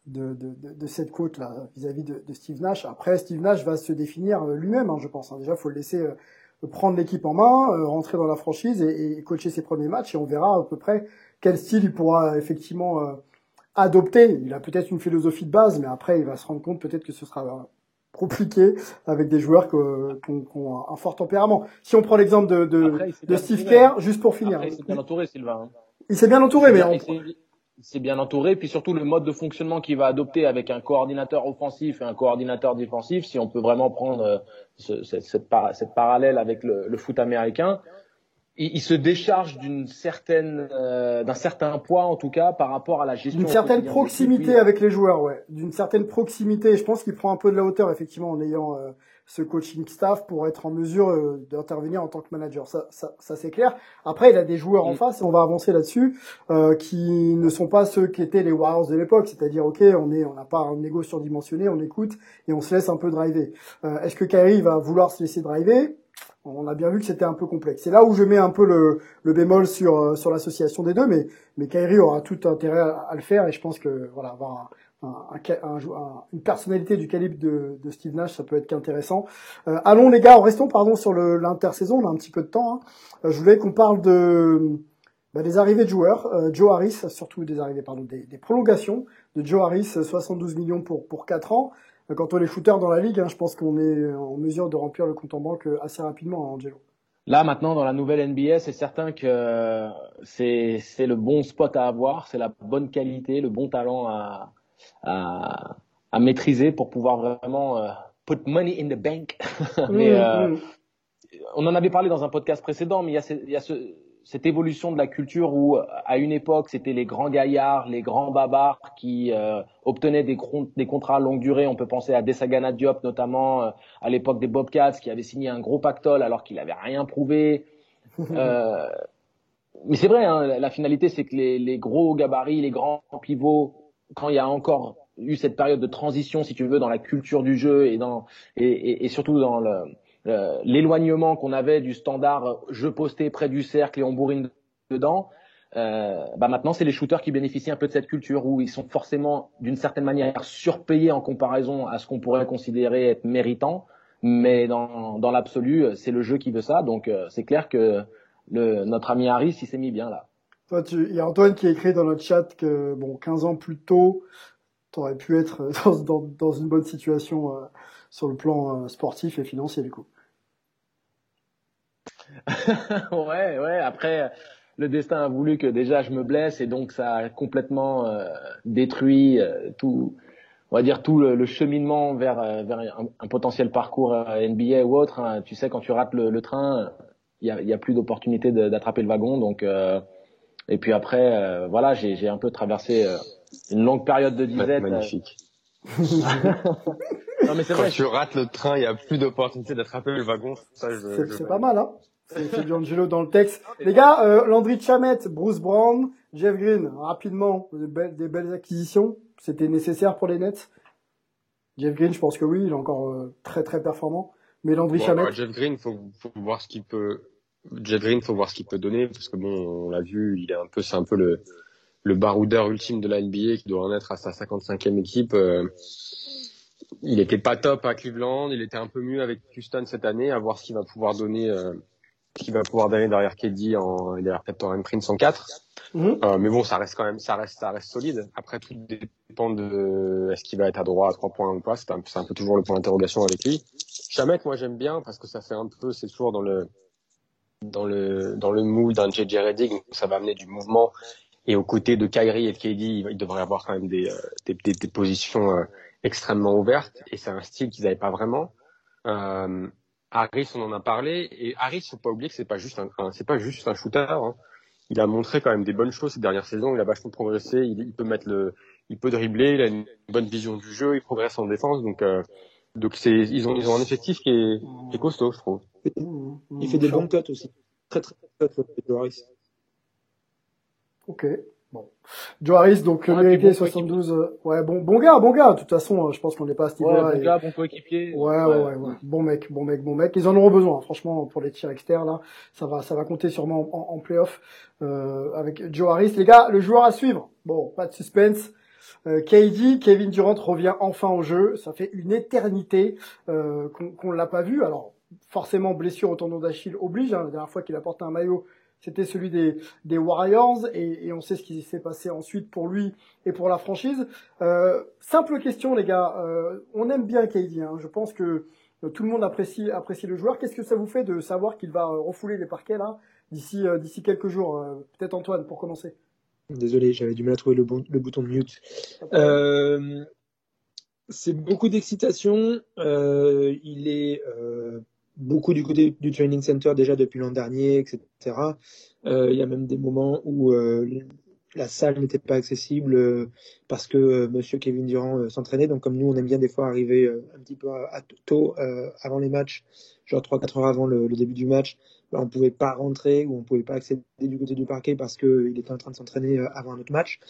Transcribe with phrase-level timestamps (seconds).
[0.07, 2.85] de, de, cette côte là vis-à-vis de, Steve Nash.
[2.85, 5.33] Après, Steve Nash va se définir euh, lui-même, hein, je pense.
[5.33, 5.39] Hein.
[5.39, 6.15] Déjà, faut le laisser euh,
[6.69, 10.19] prendre l'équipe en main, rentrer dans la franchise et, et, coacher ses premiers matchs, et
[10.19, 11.07] on verra à peu près
[11.41, 13.15] quel style il pourra effectivement euh,
[13.75, 14.39] adopter.
[14.43, 17.05] Il a peut-être une philosophie de base, mais après, il va se rendre compte peut-être
[17.05, 17.63] que ce sera euh,
[18.21, 18.75] compliqué
[19.07, 21.67] avec des joueurs qui ont, un fort tempérament.
[21.83, 24.63] Si on prend l'exemple de, de, Steve Kerr, juste pour finir.
[24.63, 25.71] il s'est bien entouré, Sylvain.
[26.11, 26.83] Il s'est bien entouré, mais...
[27.83, 30.83] Il s'est bien entouré, puis surtout le mode de fonctionnement qu'il va adopter avec un
[30.83, 34.39] coordinateur offensif et un coordinateur défensif, si on peut vraiment prendre euh,
[34.77, 37.81] ce, cette, cette, parallèle avec le, le foot américain,
[38.61, 43.07] il, se décharge d'une certaine, euh, d'un certain poids en tout cas par rapport à
[43.07, 43.41] la gestion.
[43.41, 45.43] D'une certaine proximité avec les joueurs, ouais.
[45.49, 46.77] D'une certaine proximité.
[46.77, 48.91] Je pense qu'il prend un peu de la hauteur effectivement en ayant euh,
[49.25, 52.67] ce coaching staff pour être en mesure euh, d'intervenir en tant que manager.
[52.67, 53.75] Ça, ça, ça c'est clair.
[54.05, 56.19] Après, il a des joueurs en face, et on va avancer là-dessus,
[56.79, 59.29] qui ne sont pas ceux qui étaient les Warriors de l'époque.
[59.29, 62.13] C'est-à-dire, ok, on est, on n'a pas un ego surdimensionné, on écoute
[62.47, 63.53] et on se laisse un peu driver.
[64.03, 65.95] Est-ce que Kyrie va vouloir se laisser driver?
[66.45, 67.83] On a bien vu que c'était un peu complexe.
[67.83, 71.07] C'est là où je mets un peu le, bémol sur euh, sur l'association des deux,
[71.07, 74.71] mais mais Kyrie aura tout intérêt à, le faire et je pense que voilà avoir
[75.03, 79.27] un, un, un, une personnalité du calibre de, de, Steve Nash, ça peut être qu'intéressant.
[79.69, 82.75] Euh, allons les gars, restons pardon sur l'intersaison, on a un petit peu de temps.
[82.75, 82.81] Hein.
[83.25, 84.81] Euh, je voulais qu'on parle de
[85.35, 86.29] bah, des arrivées de joueurs.
[86.53, 89.05] Joe Harris, surtout des arrivées pardon des, des prolongations
[89.37, 91.73] de Joe Harris, 72 millions pour pour 4 ans.
[92.17, 94.77] Quand on est shooter dans la ligue, hein, je pense qu'on est en mesure de
[94.77, 96.81] remplir le compte en banque assez rapidement, hein, Angelo.
[97.27, 99.89] Là, maintenant, dans la nouvelle NBA, c'est certain que
[100.23, 104.53] c'est, c'est le bon spot à avoir, c'est la bonne qualité, le bon talent à,
[105.03, 105.77] à,
[106.13, 107.91] à maîtriser pour pouvoir vraiment euh,
[108.27, 109.39] put money in the bank.
[109.91, 110.59] mais, mmh, euh, mmh.
[111.55, 113.61] On en avait parlé dans un podcast précédent, mais il y a, il y a
[113.61, 118.03] ce, cette évolution de la culture où à une époque c'était les grands gaillards, les
[118.03, 120.37] grands babards qui euh, obtenaient des,
[120.77, 121.67] des, contrats à longue durée.
[121.67, 125.49] On peut penser à Desagana Diop notamment euh, à l'époque des Bobcats qui avait signé
[125.49, 127.67] un gros pactole alors qu'il n'avait rien prouvé.
[128.33, 128.89] Euh,
[129.87, 133.93] mais c'est vrai, hein, la finalité c'est que les, les, gros gabarits, les grands pivots,
[134.15, 136.99] quand il y a encore eu cette période de transition, si tu veux, dans la
[136.99, 139.85] culture du jeu et dans et, et, et surtout dans le
[140.31, 144.51] euh, l'éloignement qu'on avait du standard jeu posté près du cercle et on bourrine
[144.91, 145.31] dedans,
[145.77, 148.69] euh, bah maintenant c'est les shooters qui bénéficient un peu de cette culture où ils
[148.69, 153.87] sont forcément d'une certaine manière surpayés en comparaison à ce qu'on pourrait considérer être méritant,
[154.23, 158.03] mais dans, l'absolu c'est le jeu qui veut ça, donc euh, c'est clair que
[158.51, 160.27] notre ami Harris il s'est mis bien là.
[160.69, 163.57] Toi, il y a Antoine qui a écrit dans notre chat que bon 15 ans
[163.57, 164.25] plus tôt,
[164.93, 165.71] tu aurais pu être
[166.05, 167.53] dans, dans, une bonne situation
[168.11, 170.07] sur le plan euh, sportif et financier du coup.
[173.13, 173.79] ouais, ouais.
[173.79, 174.33] Après,
[174.77, 178.27] le destin a voulu que déjà je me blesse et donc ça a complètement euh,
[178.65, 180.17] détruit euh, tout,
[180.71, 185.21] on va dire tout le, cheminement vers, vers un, potentiel parcours NBA ou autre.
[185.21, 185.43] Hein.
[185.43, 186.93] Tu sais, quand tu rates le, train,
[187.41, 189.39] il y a, y a, plus d'opportunité d'attraper le wagon.
[189.39, 189.65] Donc
[190.71, 193.19] Et puis après, euh, voilà, j'ai un peu traversé euh,
[193.71, 194.83] une longue période de disette.
[194.83, 195.37] Magnifique.
[195.99, 197.91] non mais c'est Quand vrai.
[197.91, 200.55] tu rates le train, il y a plus d'opportunité d'attraper le wagon.
[200.81, 201.91] Je- c'est pas mal, hein
[202.35, 203.63] C'est Angelo dans le texte.
[203.81, 209.17] Les gars, euh, Landry Chamette, Bruce Brown, Jeff Green, rapidement, des belles, des belles acquisitions.
[209.41, 210.69] C'était nécessaire pour les Nets.
[211.79, 214.33] Jeff Green, je pense que oui, il est encore euh, très très performant.
[214.65, 217.23] Mais Landry Bon, Chamette, alors, Jeff Green, faut, faut voir ce qu'il peut.
[217.83, 220.51] Jeff Green, faut voir ce qu'il peut donner parce que bon, on l'a vu, il
[220.51, 221.43] est un peu, c'est un peu le
[222.03, 225.35] le baroudeur ultime de la NBA qui doit en être à sa 55e équipe.
[225.35, 225.69] euh,
[227.03, 230.31] il était pas top à Cleveland, il était un peu mieux avec Houston cette année.
[230.31, 231.75] À voir ce qu'il va pouvoir donner, euh,
[232.39, 235.47] ce qu'il va pouvoir donner derrière KD en derrière Torrent Prince en 4.
[235.95, 236.19] Mhm.
[236.23, 238.29] Euh, mais bon, ça reste quand même, ça reste, ça reste solide.
[238.37, 241.77] Après, tout dépend de est-ce qu'il va être à droit à trois points ou pas.
[241.77, 243.65] C'est un, un peu toujours le point d'interrogation avec lui.
[244.09, 246.69] Chamet, moi j'aime bien parce que ça fait un peu, c'est toujours dans le
[247.63, 250.93] dans le dans le mood d'un JJ Redick, donc ça va amener du mouvement.
[251.47, 254.09] Et aux côtés de Kyrie et de KD, il il devrait avoir quand même des
[254.09, 255.65] euh, des, des, des positions euh,
[256.05, 257.03] extrêmement ouvertes.
[257.11, 258.53] Et c'est un style qu'ils n'avaient pas vraiment.
[259.07, 259.69] Euh,
[260.11, 261.29] Harris, on en a parlé.
[261.33, 264.07] Et Harris, faut pas oublier que c'est pas juste un, c'est pas juste un shooter.
[264.09, 264.35] Hein.
[264.91, 266.75] Il a montré quand même des bonnes choses ces dernières saisons.
[266.75, 267.59] Il a vachement progressé.
[267.59, 268.55] Il, peut mettre le,
[268.89, 269.53] il peut dribbler.
[269.55, 270.97] Il a une bonne vision du jeu.
[270.97, 271.83] Il progresse en défense.
[271.83, 272.23] Donc euh,
[272.75, 275.61] donc c'est ils ont ils ont un effectif qui est, qui est costaud, je trouve.
[276.61, 277.53] Il fait des bons cuts aussi.
[277.89, 278.15] Très très
[278.89, 279.23] Joe Harris.
[281.07, 281.27] Ok.
[281.73, 281.89] Bon.
[282.43, 284.11] Joe Harris, donc Ouais, mérité puis bon 72.
[284.13, 285.53] euh, ouais, bon, bon gars, bon gars.
[285.53, 287.13] De toute façon, euh, je pense qu'on n'est pas à ce Ouais, niveau-là.
[287.13, 288.13] bon et- gars, bon coéquipier.
[288.17, 288.95] Ouais, ouais, ouais, ouais.
[289.03, 290.13] Bon mec, bon mec, bon mec.
[290.17, 292.21] Ils en auront besoin, franchement, pour les tirs externes, là.
[292.55, 294.41] Ça va, ça va compter sûrement en, en playoff,
[294.83, 296.15] euh, avec Joe Harris.
[296.17, 297.29] Les gars, le joueur à suivre.
[297.47, 298.51] Bon, pas de suspense.
[299.07, 301.55] Euh, KD, Kevin Durant revient enfin au jeu.
[301.57, 302.97] Ça fait une éternité,
[303.29, 304.65] euh, qu'on, qu'on l'a pas vu.
[304.65, 304.93] Alors,
[305.29, 307.23] forcément, blessure au tendon d'Achille oblige, hein.
[307.27, 308.45] La dernière fois qu'il a porté un maillot,
[308.81, 312.69] c'était celui des, des Warriors, et, et on sait ce qui s'est passé ensuite pour
[312.69, 312.95] lui
[313.27, 314.07] et pour la franchise.
[314.43, 316.15] Euh, simple question, les gars.
[316.19, 317.61] Euh, on aime bien KD.
[317.61, 317.77] Hein.
[317.79, 318.47] Je pense que
[318.85, 320.39] euh, tout le monde apprécie, apprécie le joueur.
[320.39, 322.99] Qu'est-ce que ça vous fait de savoir qu'il va euh, refouler les parquets là
[323.31, 324.65] d'ici euh, d'ici quelques jours
[324.99, 325.95] Peut-être Antoine pour commencer?
[326.51, 328.61] Désolé, j'avais du mal à trouver le, bon, le bouton de mute.
[329.13, 330.05] Euh,
[331.09, 332.61] c'est beaucoup d'excitation.
[332.79, 334.81] Euh, il est euh,
[335.21, 338.01] beaucoup du côté du training center déjà depuis l'an dernier, etc.
[339.07, 340.89] Euh, il y a même des moments où euh,
[341.55, 343.31] la salle n'était pas accessible euh,
[343.69, 345.67] parce que Monsieur Kevin Durant s'entraînait.
[345.67, 348.55] Donc comme nous, on aime bien des fois arriver un petit peu à, tôt
[349.03, 349.65] avant les matchs,
[350.07, 351.77] genre 3-4 heures avant le, début du match.
[352.13, 355.17] Ben, on pouvait pas rentrer ou on pouvait pas accéder du côté du parquet parce
[355.17, 357.21] qu'il était en train de s'entraîner avant un autre match.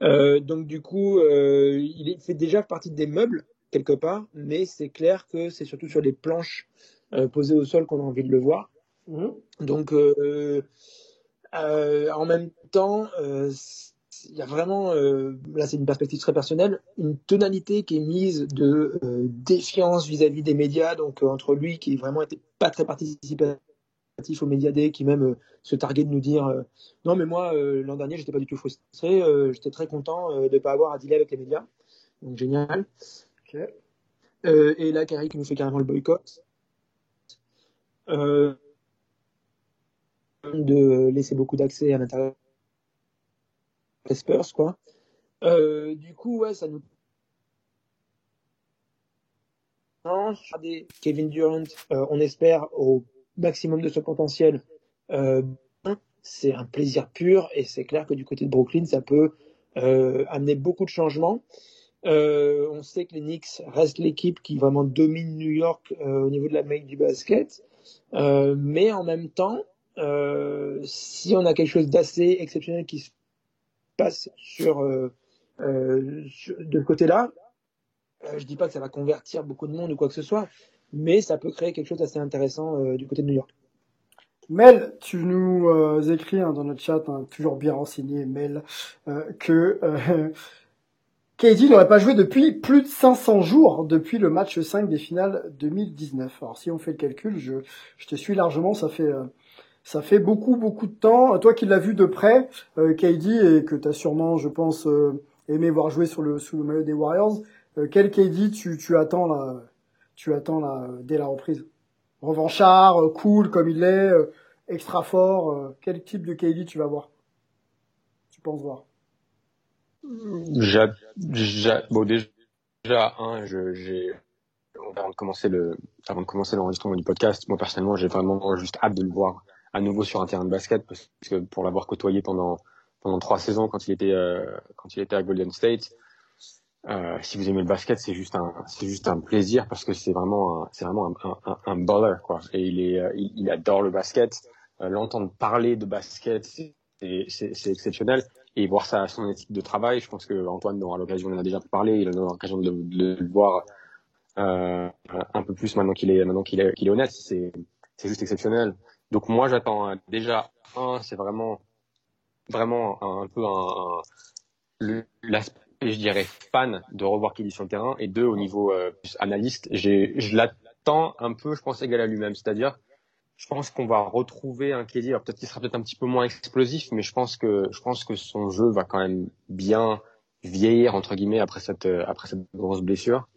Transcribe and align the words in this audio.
Donc 0.00 0.66
du 0.66 0.82
coup, 0.82 1.20
il 1.20 2.16
fait 2.20 2.34
déjà 2.34 2.62
partie 2.62 2.90
des 2.90 3.06
meubles 3.06 3.46
quelque 3.70 3.92
part, 3.92 4.26
mais 4.32 4.64
c'est 4.64 4.88
clair 4.88 5.26
que 5.26 5.50
c'est 5.50 5.64
surtout 5.64 5.88
sur 5.88 6.00
les 6.00 6.12
planches 6.12 6.68
euh, 7.12 7.28
posées 7.28 7.54
au 7.54 7.64
sol 7.64 7.86
qu'on 7.86 8.00
a 8.00 8.04
envie 8.04 8.24
de 8.24 8.30
le 8.30 8.40
voir. 8.40 8.70
Mhm. 9.08 9.34
Donc 9.60 9.92
euh, 9.92 10.62
euh, 11.54 12.10
en 12.12 12.26
même 12.26 12.50
temps, 12.70 13.08
il 14.28 14.36
y 14.36 14.42
a 14.42 14.46
vraiment, 14.46 14.92
euh, 14.92 15.38
là 15.54 15.66
c'est 15.66 15.76
une 15.76 15.86
perspective 15.86 16.18
très 16.20 16.32
personnelle, 16.32 16.80
une 16.98 17.16
tonalité 17.16 17.82
qui 17.82 17.96
est 17.96 18.00
mise 18.00 18.46
de 18.48 18.98
euh, 19.02 19.26
défiance 19.28 20.06
vis-à-vis 20.06 20.42
des 20.42 20.54
médias, 20.54 20.94
donc 20.94 21.22
euh, 21.22 21.26
entre 21.26 21.54
lui 21.54 21.78
qui 21.78 21.96
vraiment 21.96 22.22
était 22.22 22.40
pas 22.58 22.70
très 22.70 22.84
participatif 22.84 23.58
aux 24.40 24.46
médias 24.46 24.72
day, 24.72 24.90
qui 24.90 25.04
même 25.04 25.36
se 25.62 25.76
targuait 25.76 26.04
de 26.04 26.10
nous 26.10 26.20
dire 26.20 26.64
non 27.04 27.16
mais 27.16 27.26
moi 27.26 27.52
l'an 27.54 27.96
dernier 27.96 28.16
j'étais 28.16 28.32
pas 28.32 28.38
du 28.38 28.46
tout 28.46 28.56
frustré, 28.56 29.22
j'étais 29.52 29.70
très 29.70 29.86
content 29.86 30.32
euh, 30.32 30.48
de 30.48 30.58
pas 30.58 30.72
avoir 30.72 30.92
à 30.92 30.98
dealer 30.98 31.16
avec 31.16 31.30
les 31.30 31.36
médias, 31.36 31.66
donc 32.22 32.36
génial. 32.38 32.86
Et 34.44 34.92
là, 34.92 35.06
Carrie 35.06 35.28
qui 35.28 35.38
nous 35.38 35.44
fait 35.44 35.56
carrément 35.56 35.78
le 35.78 35.84
boycott. 35.84 36.40
Euh, 38.08 38.54
de 40.44 41.08
laisser 41.08 41.34
beaucoup 41.34 41.56
d'accès 41.56 41.92
à 41.92 41.98
l'intérieur 41.98 42.34
des 44.08 44.14
Spurs, 44.14 44.52
quoi. 44.52 44.78
Euh, 45.42 45.94
du 45.96 46.14
coup, 46.14 46.38
ouais, 46.38 46.54
ça 46.54 46.68
nous 46.68 46.80
Kevin 51.00 51.28
Durant, 51.28 51.64
euh, 51.92 52.06
on 52.10 52.20
espère 52.20 52.66
au 52.72 53.04
maximum 53.36 53.80
de 53.80 53.88
son 53.88 54.02
potentiel. 54.02 54.62
Euh, 55.10 55.42
c'est 56.22 56.52
un 56.52 56.64
plaisir 56.64 57.08
pur 57.10 57.48
et 57.54 57.64
c'est 57.64 57.84
clair 57.84 58.06
que 58.06 58.14
du 58.14 58.24
côté 58.24 58.44
de 58.44 58.50
Brooklyn, 58.50 58.84
ça 58.84 59.00
peut 59.00 59.32
euh, 59.76 60.24
amener 60.28 60.54
beaucoup 60.54 60.84
de 60.84 60.90
changements. 60.90 61.42
On 62.04 62.82
sait 62.82 63.06
que 63.06 63.14
les 63.14 63.20
Knicks 63.20 63.62
restent 63.66 63.98
l'équipe 63.98 64.40
qui 64.40 64.58
vraiment 64.58 64.84
domine 64.84 65.36
New 65.36 65.50
York 65.50 65.92
au 66.00 66.30
niveau 66.30 66.46
de 66.46 66.54
la 66.54 66.62
make 66.62 66.86
du 66.86 66.96
basket. 66.96 67.64
Euh, 68.14 68.54
mais 68.58 68.92
en 68.92 69.04
même 69.04 69.28
temps, 69.28 69.58
euh, 69.98 70.80
si 70.84 71.34
on 71.36 71.44
a 71.46 71.54
quelque 71.54 71.68
chose 71.68 71.88
d'assez 71.88 72.36
exceptionnel 72.40 72.86
qui 72.86 73.00
se 73.00 73.10
passe 73.96 74.30
sur, 74.36 74.82
euh, 74.82 75.12
sur- 76.28 76.56
de 76.58 76.80
côté-là, 76.80 77.32
je 78.36 78.44
dis 78.44 78.56
pas 78.56 78.66
que 78.66 78.72
ça 78.72 78.80
va 78.80 78.88
convertir 78.88 79.44
beaucoup 79.44 79.66
de 79.66 79.72
monde 79.72 79.92
ou 79.92 79.96
quoi 79.96 80.08
que 80.08 80.14
ce 80.14 80.22
soit, 80.22 80.48
mais 80.92 81.20
ça 81.20 81.38
peut 81.38 81.50
créer 81.50 81.72
quelque 81.72 81.86
chose 81.86 81.98
d'assez 81.98 82.18
intéressant 82.18 82.80
du 82.94 83.06
côté 83.06 83.22
de 83.22 83.28
New 83.28 83.34
York. 83.34 83.54
Mel, 84.48 84.94
tu 85.00 85.16
nous 85.16 85.68
euh, 85.68 86.02
écris 86.02 86.40
hein, 86.40 86.52
dans 86.52 86.62
notre 86.62 86.80
chat, 86.80 87.02
hein, 87.08 87.26
toujours 87.30 87.56
bien 87.56 87.74
renseigné, 87.74 88.26
Mel, 88.26 88.62
euh, 89.08 89.32
que 89.40 89.80
KD 91.38 91.68
n'aurait 91.68 91.88
pas 91.88 91.98
joué 91.98 92.14
depuis 92.14 92.52
plus 92.52 92.80
de 92.80 92.86
500 92.86 93.42
jours 93.42 93.84
depuis 93.84 94.16
le 94.16 94.30
match 94.30 94.58
5 94.58 94.88
des 94.88 94.96
finales 94.96 95.52
2019. 95.58 96.42
Alors 96.42 96.56
si 96.56 96.70
on 96.70 96.78
fait 96.78 96.92
le 96.92 96.96
calcul, 96.96 97.36
je, 97.36 97.56
je 97.98 98.06
te 98.06 98.16
suis 98.16 98.34
largement, 98.34 98.72
ça 98.72 98.88
fait 98.88 99.02
euh, 99.02 99.24
ça 99.84 100.02
fait 100.02 100.18
beaucoup 100.18 100.56
beaucoup 100.56 100.86
de 100.86 100.94
temps. 100.94 101.38
Toi 101.38 101.54
qui 101.54 101.66
l'as 101.66 101.78
vu 101.78 101.94
de 101.94 102.06
près, 102.06 102.48
euh, 102.78 102.94
KD 102.94 103.58
et 103.58 103.64
que 103.64 103.76
tu 103.76 103.86
as 103.86 103.92
sûrement, 103.92 104.36
je 104.38 104.48
pense, 104.48 104.86
euh, 104.86 105.22
aimé 105.48 105.70
voir 105.70 105.90
jouer 105.90 106.06
sur 106.06 106.22
le 106.22 106.38
sous 106.38 106.56
le 106.56 106.64
maillot 106.64 106.82
des 106.82 106.94
Warriors, 106.94 107.42
euh, 107.78 107.86
quel 107.90 108.10
KD 108.10 108.50
tu, 108.50 108.78
tu 108.78 108.96
attends 108.96 109.26
là, 109.26 109.62
tu 110.14 110.34
attends 110.34 110.60
là 110.60 110.88
dès 111.02 111.18
la 111.18 111.26
reprise? 111.26 111.66
Revanchard, 112.22 113.12
cool 113.14 113.50
comme 113.50 113.68
il 113.68 113.84
est, 113.84 114.10
extra 114.68 115.02
fort. 115.02 115.74
quel 115.82 116.02
type 116.02 116.26
de 116.26 116.34
KD 116.34 116.64
tu 116.64 116.78
vas 116.78 116.86
voir? 116.86 117.10
Tu 118.30 118.40
penses 118.40 118.62
voir? 118.62 118.84
J'a- 120.60 120.92
j'a- 121.32 121.82
bon, 121.90 122.04
déjà, 122.04 122.26
je, 122.84 123.72
j'ai, 123.74 124.10
avant 124.96 125.10
de 125.10 125.14
commencer 125.14 125.48
le, 125.48 125.76
avant 126.08 126.20
de 126.20 126.26
commencer 126.26 126.56
l'enregistrement 126.56 126.94
du 126.94 127.04
podcast, 127.04 127.48
moi 127.48 127.58
personnellement, 127.58 127.96
j'ai 127.96 128.08
vraiment 128.08 128.56
juste 128.56 128.78
hâte 128.82 128.94
de 128.94 129.02
le 129.02 129.10
voir 129.10 129.44
à 129.72 129.80
nouveau 129.80 130.04
sur 130.04 130.20
un 130.22 130.26
terrain 130.26 130.44
de 130.44 130.50
basket 130.50 130.86
parce 130.86 131.10
que 131.28 131.36
pour 131.40 131.64
l'avoir 131.64 131.86
côtoyé 131.86 132.22
pendant 132.22 132.56
pendant 133.00 133.18
trois 133.18 133.38
saisons 133.38 133.68
quand 133.68 133.86
il 133.88 133.92
était 133.92 134.14
quand 134.76 134.94
il 134.96 135.00
était 135.02 135.16
à 135.16 135.22
Golden 135.22 135.50
State. 135.50 135.90
Euh, 136.88 137.18
si 137.20 137.36
vous 137.36 137.48
aimez 137.48 137.62
le 137.62 137.66
basket, 137.66 137.98
c'est 137.98 138.14
juste 138.14 138.36
un, 138.36 138.54
c'est 138.68 138.86
juste 138.86 139.08
un 139.08 139.18
plaisir 139.20 139.66
parce 139.68 139.84
que 139.84 139.92
c'est 139.92 140.12
vraiment, 140.12 140.68
c'est 140.70 140.84
vraiment 140.84 141.08
un, 141.24 141.36
un, 141.44 141.58
un, 141.66 141.76
baller 141.76 142.14
quoi. 142.22 142.40
Et 142.52 142.60
il 142.60 142.78
est, 142.78 143.02
il, 143.16 143.32
il 143.36 143.50
adore 143.50 143.82
le 143.82 143.90
basket. 143.90 144.32
L'entendre 144.78 145.32
parler 145.38 145.74
de 145.74 145.84
basket, 145.86 146.44
c'est, 146.44 146.74
c'est, 147.28 147.70
exceptionnel. 147.70 148.22
Et 148.56 148.66
voir 148.66 148.86
ça, 148.86 149.06
son 149.06 149.28
éthique 149.28 149.52
de 149.52 149.60
travail, 149.60 150.00
je 150.00 150.08
pense 150.08 150.24
que 150.24 150.46
Antoine 150.46 150.82
aura 150.82 150.96
l'occasion, 150.96 151.28
on 151.28 151.34
en 151.34 151.38
a 151.38 151.42
déjà 151.42 151.60
parlé, 151.60 151.98
il 151.98 152.08
aura 152.18 152.32
l'occasion 152.32 152.56
de, 152.56 152.70
de, 152.70 153.16
le 153.20 153.28
voir 153.28 153.64
euh, 154.38 154.88
un 155.34 155.42
peu 155.42 155.52
plus 155.54 155.76
maintenant 155.76 155.92
qu'il 155.92 156.10
est, 156.10 156.24
maintenant 156.24 156.42
qu'il 156.42 156.60
est, 156.60 156.72
qu'il 156.74 156.88
est 156.88 156.90
honnête. 156.90 157.10
C'est, 157.10 157.52
c'est 157.96 158.08
juste 158.08 158.22
exceptionnel. 158.22 158.74
Donc 159.10 159.28
moi, 159.28 159.48
j'attends 159.48 159.94
déjà 160.08 160.50
un, 160.74 161.00
c'est 161.02 161.16
vraiment, 161.16 161.60
vraiment 162.48 162.98
un, 163.02 163.28
peu 163.28 163.44
un, 163.44 165.04
l'aspect, 165.22 165.60
je 165.82 165.96
dirais, 165.96 166.24
fan 166.52 166.82
de 166.92 167.04
revoir 167.04 167.34
dit 167.34 167.50
sur 167.50 167.64
le 167.64 167.68
terrain. 167.68 167.94
Et 167.98 168.08
deux, 168.08 168.24
au 168.24 168.36
niveau 168.36 168.72
euh, 168.72 168.90
analyste, 169.18 169.68
j'ai, 169.70 170.14
je 170.18 170.36
l'attends 170.36 171.14
un 171.18 171.32
peu, 171.34 171.54
je 171.54 171.62
pense, 171.62 171.82
égal 171.82 172.00
à 172.00 172.06
lui-même. 172.06 172.34
C'est-à-dire, 172.34 172.78
je 173.36 173.46
pense 173.48 173.70
qu'on 173.70 173.86
va 173.86 174.00
retrouver 174.00 174.72
un 174.72 174.84
KD. 174.84 175.08
Alors 175.08 175.22
peut-être 175.22 175.38
qu'il 175.38 175.48
sera 175.48 175.60
peut-être 175.60 175.74
un 175.74 175.82
petit 175.82 175.96
peu 175.96 176.06
moins 176.06 176.24
explosif, 176.24 176.90
mais 176.92 177.02
je 177.02 177.12
pense 177.12 177.36
que 177.36 177.68
je 177.70 177.80
pense 177.80 178.04
que 178.04 178.14
son 178.14 178.50
jeu 178.50 178.70
va 178.70 178.84
quand 178.84 178.98
même 178.98 179.28
bien 179.48 180.00
vieillir 180.42 180.94
entre 180.94 181.14
guillemets 181.14 181.40
après 181.40 181.60
cette 181.60 181.86
après 181.86 182.28
cette 182.28 182.46
grosse 182.54 182.82
blessure. 182.82 183.28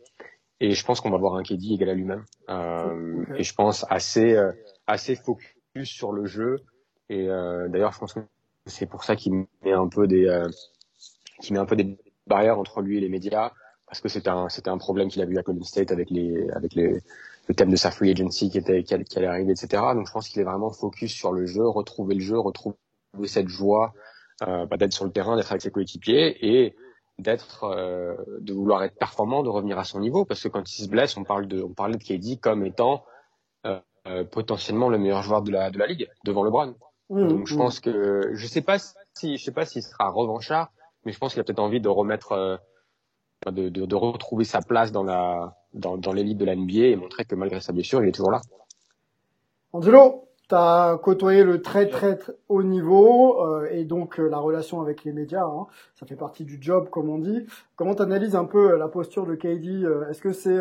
Et 0.61 0.71
je 0.71 0.85
pense 0.85 0.99
qu'on 0.99 1.09
va 1.09 1.17
voir 1.17 1.35
un 1.35 1.43
KD 1.43 1.71
égal 1.71 1.89
à 1.89 1.93
lui-même. 1.93 2.25
Euh, 2.49 3.25
Et 3.37 3.43
je 3.43 3.53
pense 3.53 3.85
assez 3.89 4.33
euh, 4.33 4.51
assez 4.87 5.15
focus 5.15 5.53
sur 5.83 6.11
le 6.11 6.25
jeu. 6.25 6.59
Et 7.09 7.29
euh, 7.29 7.67
d'ailleurs, 7.69 7.93
je 7.93 7.99
pense 7.99 8.13
que 8.13 8.19
c'est 8.65 8.85
pour 8.85 9.03
ça 9.03 9.15
qu'il 9.15 9.33
met 9.63 9.71
un 9.71 9.87
peu 9.87 10.07
des 10.07 10.27
euh, 10.27 10.49
qui 11.41 11.53
met 11.53 11.59
un 11.59 11.65
peu 11.65 11.75
des 11.75 11.97
barrières 12.27 12.59
entre 12.59 12.81
lui 12.81 12.97
et 12.97 12.99
les 12.99 13.09
médias 13.09 13.51
parce 13.87 14.01
que 14.01 14.09
c'était 14.09 14.29
un 14.29 14.49
c'était 14.49 14.69
un 14.69 14.77
problème 14.77 15.09
qu'il 15.09 15.21
a 15.21 15.25
vu 15.25 15.37
à 15.37 15.41
Golden 15.41 15.63
State 15.63 15.91
avec 15.91 16.09
les 16.09 16.49
avec 16.51 16.75
les 16.75 17.01
le 17.49 17.55
thème 17.55 17.71
de 17.71 17.75
sa 17.75 17.91
free 17.91 18.11
agency 18.11 18.49
qui 18.49 18.59
était 18.59 18.83
qui 18.83 18.93
allait, 18.93 19.27
arriver, 19.27 19.51
etc. 19.51 19.83
Donc 19.95 20.07
je 20.07 20.11
pense 20.13 20.29
qu'il 20.29 20.39
est 20.39 20.45
vraiment 20.45 20.69
focus 20.69 21.11
sur 21.11 21.33
le 21.33 21.47
jeu, 21.47 21.67
retrouver 21.67 22.13
le 22.13 22.21
jeu, 22.21 22.39
retrouver 22.39 22.77
cette 23.25 23.49
joie 23.49 23.93
euh, 24.43 24.67
bah, 24.67 24.77
d'être 24.77 24.93
sur 24.93 25.03
le 25.03 25.11
terrain, 25.11 25.35
d'être 25.35 25.51
avec 25.51 25.63
ses 25.63 25.71
coéquipiers 25.71 26.37
et 26.47 26.75
d'être 27.17 27.63
euh, 27.63 28.15
de 28.39 28.53
vouloir 28.53 28.83
être 28.83 28.97
performant, 28.97 29.41
de 29.41 29.49
revenir 29.49 29.79
à 29.79 29.83
son 29.83 29.99
niveau, 29.99 30.25
parce 30.25 30.41
que 30.43 30.47
quand 30.47 30.71
il 30.71 30.83
se 30.83 30.87
blesse, 30.87 31.17
on 31.17 31.23
parle 31.23 31.47
de 31.47 31.61
on 31.61 31.73
parlait 31.73 31.97
de 31.97 32.03
KD 32.03 32.39
comme 32.39 32.63
étant 32.65 33.03
euh, 33.65 33.79
euh, 34.07 34.23
potentiellement 34.23 34.87
le 34.87 34.99
meilleur 34.99 35.23
joueur 35.23 35.41
de 35.41 35.51
la 35.51 35.71
de 35.71 35.79
la 35.79 35.87
ligue 35.87 36.07
devant 36.23 36.43
LeBron. 36.43 36.75
Mmh, 37.09 37.27
Donc 37.27 37.47
je 37.47 37.55
mmh. 37.55 37.57
pense 37.57 37.79
que 37.79 38.29
je 38.33 38.47
sais 38.47 38.61
pas 38.61 38.77
si 39.15 39.37
je 39.37 39.43
sais 39.43 39.51
pas 39.51 39.65
s'il 39.65 39.81
sera 39.81 40.11
revanchard, 40.11 40.71
mais 41.03 41.11
je 41.11 41.17
pense 41.17 41.33
qu'il 41.33 41.41
a 41.41 41.43
peut-être 41.43 41.57
envie 41.57 41.81
de 41.81 41.89
remettre 41.89 42.33
euh, 42.33 42.57
de, 43.47 43.69
de, 43.69 43.85
de 43.87 43.95
retrouver 43.95 44.45
sa 44.45 44.61
place 44.61 44.91
dans 44.91 45.03
la 45.03 45.58
dans, 45.73 45.97
dans 45.97 46.13
l'élite 46.13 46.37
de 46.37 46.45
la 46.45 46.55
NBA 46.55 46.87
et 46.87 46.95
montrer 46.95 47.25
que 47.25 47.35
malgré 47.35 47.61
sa 47.61 47.73
blessure, 47.73 48.03
il 48.03 48.09
est 48.09 48.13
toujours 48.13 48.31
là. 48.31 48.41
Angelo, 49.71 50.27
tu 50.47 50.55
as 50.55 50.99
côtoyé 51.01 51.43
le 51.43 51.61
très 51.61 51.87
très, 51.87 52.17
haut 52.47 52.63
niveau 52.63 53.45
euh, 53.45 53.69
et 53.71 53.85
donc 53.85 54.19
euh, 54.19 54.27
la 54.27 54.39
relation 54.39 54.81
avec 54.81 55.03
les 55.03 55.13
médias, 55.13 55.45
hein, 55.45 55.67
ça 55.93 56.07
fait 56.07 56.15
partie 56.15 56.43
du 56.43 56.57
job 56.59 56.89
comme 56.89 57.09
on 57.09 57.19
dit. 57.19 57.45
Comment 57.75 57.93
tu 57.93 58.01
analyses 58.01 58.35
un 58.35 58.45
peu 58.45 58.71
euh, 58.71 58.77
la 58.77 58.87
posture 58.87 59.27
de 59.27 59.35
KD 59.35 59.87
Est-ce 60.09 60.21
que 60.21 60.33
c'est 60.33 60.57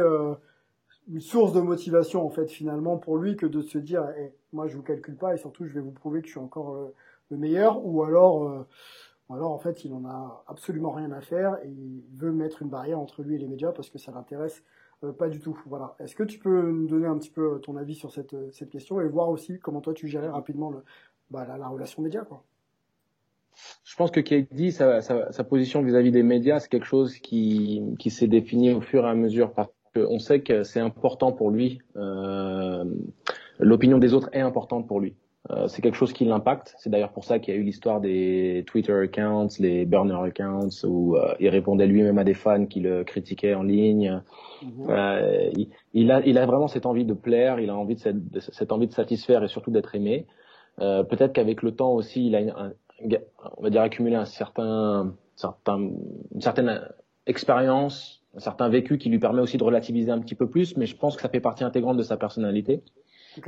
une 1.08 1.20
source 1.20 1.54
de 1.54 1.60
motivation 1.60 2.24
en 2.24 2.28
fait 2.28 2.48
finalement 2.48 2.98
pour 2.98 3.16
lui 3.16 3.36
que 3.36 3.46
de 3.46 3.62
se 3.62 3.78
dire 3.78 4.04
eh, 4.18 4.34
moi 4.52 4.66
je 4.66 4.76
vous 4.76 4.82
calcule 4.82 5.16
pas 5.16 5.34
et 5.34 5.38
surtout 5.38 5.64
je 5.64 5.72
vais 5.72 5.80
vous 5.80 5.90
prouver 5.90 6.20
que 6.20 6.26
je 6.26 6.32
suis 6.32 6.40
encore 6.40 6.76
le 7.30 7.36
meilleur 7.38 7.82
ou 7.82 8.02
alors 8.02 8.66
ou 9.30 9.34
alors 9.34 9.52
en 9.52 9.58
fait 9.58 9.86
il 9.86 9.94
en 9.94 10.04
a 10.04 10.44
absolument 10.48 10.90
rien 10.90 11.10
à 11.12 11.22
faire 11.22 11.56
et 11.64 11.68
il 11.68 12.02
veut 12.18 12.30
mettre 12.30 12.60
une 12.60 12.68
barrière 12.68 12.98
entre 13.00 13.22
lui 13.22 13.36
et 13.36 13.38
les 13.38 13.46
médias 13.46 13.72
parce 13.72 13.88
que 13.88 13.96
ça 13.96 14.12
l'intéresse 14.12 14.62
euh, 14.62 14.77
pas 15.18 15.28
du 15.28 15.40
tout. 15.40 15.58
Voilà. 15.66 15.94
Est-ce 16.00 16.14
que 16.14 16.22
tu 16.22 16.38
peux 16.38 16.70
nous 16.70 16.88
donner 16.88 17.06
un 17.06 17.18
petit 17.18 17.30
peu 17.30 17.60
ton 17.60 17.76
avis 17.76 17.94
sur 17.94 18.10
cette, 18.12 18.34
cette 18.52 18.70
question 18.70 19.00
et 19.00 19.08
voir 19.08 19.28
aussi 19.28 19.58
comment 19.58 19.80
toi 19.80 19.94
tu 19.94 20.08
gérais 20.08 20.28
rapidement 20.28 20.72
bah, 21.30 21.46
la, 21.46 21.68
relation 21.68 22.02
média 22.02 22.22
quoi? 22.22 22.42
Je 23.84 23.96
pense 23.96 24.10
que 24.12 24.20
KD, 24.20 24.70
sa, 24.70 25.00
sa, 25.00 25.32
sa 25.32 25.44
position 25.44 25.82
vis-à-vis 25.82 26.12
des 26.12 26.22
médias, 26.22 26.60
c'est 26.60 26.68
quelque 26.68 26.86
chose 26.86 27.18
qui, 27.18 27.82
qui 27.98 28.10
s'est 28.10 28.28
défini 28.28 28.72
au 28.72 28.80
fur 28.80 29.04
et 29.04 29.08
à 29.08 29.14
mesure 29.14 29.52
parce 29.52 29.70
qu'on 29.94 30.20
sait 30.20 30.42
que 30.42 30.62
c'est 30.62 30.80
important 30.80 31.32
pour 31.32 31.50
lui. 31.50 31.80
Euh, 31.96 32.84
L'opinion 33.58 33.98
des 33.98 34.14
autres 34.14 34.28
est 34.32 34.40
importante 34.40 34.86
pour 34.86 35.00
lui. 35.00 35.16
Euh, 35.50 35.66
c'est 35.68 35.80
quelque 35.80 35.96
chose 35.96 36.12
qui 36.12 36.24
l'impacte. 36.24 36.74
C'est 36.78 36.90
d'ailleurs 36.90 37.12
pour 37.12 37.24
ça 37.24 37.38
qu'il 37.38 37.54
y 37.54 37.56
a 37.56 37.60
eu 37.60 37.62
l'histoire 37.62 38.00
des 38.00 38.64
Twitter 38.66 38.92
accounts, 38.92 39.48
les 39.60 39.86
burner 39.86 40.18
accounts, 40.22 40.84
où 40.84 41.16
euh, 41.16 41.34
il 41.40 41.48
répondait 41.48 41.86
lui-même 41.86 42.18
à 42.18 42.24
des 42.24 42.34
fans 42.34 42.66
qui 42.66 42.80
le 42.80 43.04
critiquaient 43.04 43.54
en 43.54 43.62
ligne. 43.62 44.22
Mhm. 44.62 44.86
Euh, 44.90 45.50
il, 45.94 46.10
a, 46.10 46.20
il 46.26 46.36
a 46.36 46.44
vraiment 46.44 46.68
cette 46.68 46.86
envie 46.86 47.06
de 47.06 47.14
plaire, 47.14 47.60
il 47.60 47.70
a 47.70 47.76
envie 47.76 47.94
de 47.94 48.00
cette, 48.00 48.16
cette 48.52 48.72
envie 48.72 48.88
de 48.88 48.92
satisfaire 48.92 49.42
et 49.42 49.48
surtout 49.48 49.70
d'être 49.70 49.94
aimé. 49.94 50.26
Euh, 50.80 51.02
Peut-être 51.02 51.32
qu'avec 51.32 51.62
le 51.62 51.72
temps 51.74 51.92
aussi, 51.92 52.26
il 52.26 52.36
a, 52.36 52.40
un, 52.40 52.72
on 53.56 53.62
va 53.62 53.70
dire, 53.70 53.82
accumulé 53.82 54.16
un 54.16 54.26
certain, 54.26 55.14
certain, 55.34 55.78
une 55.78 56.40
certaine 56.40 56.82
expérience, 57.26 58.22
un 58.36 58.40
certain 58.40 58.68
vécu 58.68 58.98
qui 58.98 59.08
lui 59.08 59.18
permet 59.18 59.40
aussi 59.40 59.56
de 59.56 59.64
relativiser 59.64 60.10
un 60.10 60.18
petit 60.18 60.34
peu 60.34 60.48
plus. 60.48 60.76
Mais 60.76 60.86
je 60.86 60.96
pense 60.96 61.16
que 61.16 61.22
ça 61.22 61.28
fait 61.28 61.40
partie 61.40 61.64
intégrante 61.64 61.96
de 61.96 62.02
sa 62.02 62.16
personnalité. 62.16 62.82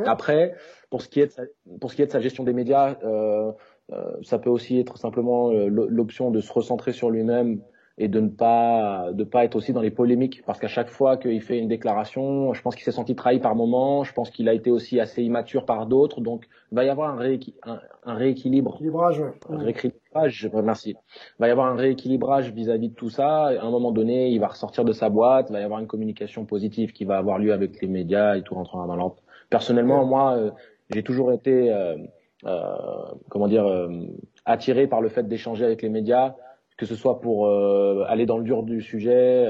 Après, 0.05 0.55
pour 0.91 1.03
ce 1.03 1.09
qui 1.09 1.21
est 1.21 1.27
de 1.27 1.33
sa, 1.33 1.43
pour 1.81 1.91
ce 1.91 1.97
qui 1.97 2.03
est 2.03 2.07
de 2.07 2.13
sa 2.13 2.21
gestion 2.21 2.45
des 2.45 2.53
médias, 2.53 2.97
euh, 3.05 3.53
euh, 3.93 4.17
ça 4.23 4.39
peut 4.39 4.51
aussi 4.51 4.79
être 4.79 4.99
simplement 4.99 5.51
euh, 5.51 5.69
l'option 5.69 6.31
de 6.31 6.41
se 6.41 6.53
recentrer 6.53 6.93
sur 6.93 7.11
lui-même 7.11 7.61
et 7.99 8.09
de 8.09 8.21
ne 8.21 8.29
pas 8.29 9.11
de 9.13 9.25
pas 9.25 9.45
être 9.45 9.57
aussi 9.57 9.75
dans 9.75 9.83
les 9.83 9.91
polémiques 9.91 10.43
parce 10.47 10.59
qu'à 10.59 10.69
chaque 10.69 10.89
fois 10.89 11.19
qu'il 11.19 11.43
fait 11.43 11.59
une 11.59 11.69
déclaration, 11.69 12.55
je 12.55 12.63
pense 12.63 12.75
qu'il 12.75 12.85
s'est 12.85 12.93
senti 12.93 13.15
trahi 13.15 13.41
par 13.41 13.55
moment, 13.55 14.05
je 14.05 14.15
pense 14.15 14.31
qu'il 14.31 14.49
a 14.49 14.55
été 14.55 14.71
aussi 14.71 15.01
assez 15.01 15.23
immature 15.23 15.67
par 15.67 15.87
d'autres, 15.87 16.23
donc 16.23 16.47
il 16.73 16.77
va 16.77 16.85
y 16.85 16.89
avoir 16.89 17.11
un, 17.11 17.19
un, 18.05 18.15
rééquilibre. 18.15 18.75
Équilibrage, 18.77 19.23
Un 19.51 19.59
rééquilibrage, 19.59 20.51
merci. 20.65 20.91
Il 20.91 21.41
va 21.41 21.49
y 21.49 21.51
avoir 21.51 21.67
un 21.67 21.77
rééquilibrage 21.77 22.53
vis-à-vis 22.53 22.89
de 22.89 22.95
tout 22.95 23.11
ça. 23.11 23.49
À 23.49 23.65
un 23.65 23.71
moment 23.71 23.93
donné, 23.93 24.31
il 24.31 24.39
va 24.39 24.47
ressortir 24.47 24.85
de 24.85 24.93
sa 24.93 25.11
boîte, 25.11 25.51
il 25.51 25.53
va 25.53 25.61
y 25.61 25.65
avoir 25.65 25.81
une 25.81 25.89
communication 25.89 26.47
positive 26.47 26.93
qui 26.93 27.05
va 27.05 27.19
avoir 27.19 27.39
lieu 27.39 27.53
avec 27.53 27.83
les 27.83 27.89
médias 27.89 28.37
et 28.37 28.43
tout 28.43 28.55
rentrera 28.55 28.87
dans 28.87 28.97
l'ordre. 28.97 29.17
Personnellement, 29.51 30.07
moi, 30.07 30.37
euh, 30.37 30.51
j'ai 30.91 31.03
toujours 31.03 31.33
été, 31.33 31.73
euh, 31.73 31.97
euh, 32.47 32.61
comment 33.29 33.49
dire, 33.49 33.67
attiré 34.45 34.87
par 34.87 35.01
le 35.01 35.09
fait 35.09 35.27
d'échanger 35.27 35.65
avec 35.65 35.83
les 35.83 35.89
médias, 35.89 36.35
que 36.79 36.87
ce 36.87 36.95
soit 36.95 37.21
pour 37.21 37.47
aller 38.09 38.25
dans 38.25 38.39
le 38.39 38.45
dur 38.45 38.63
du 38.63 38.81
sujet, 38.81 39.47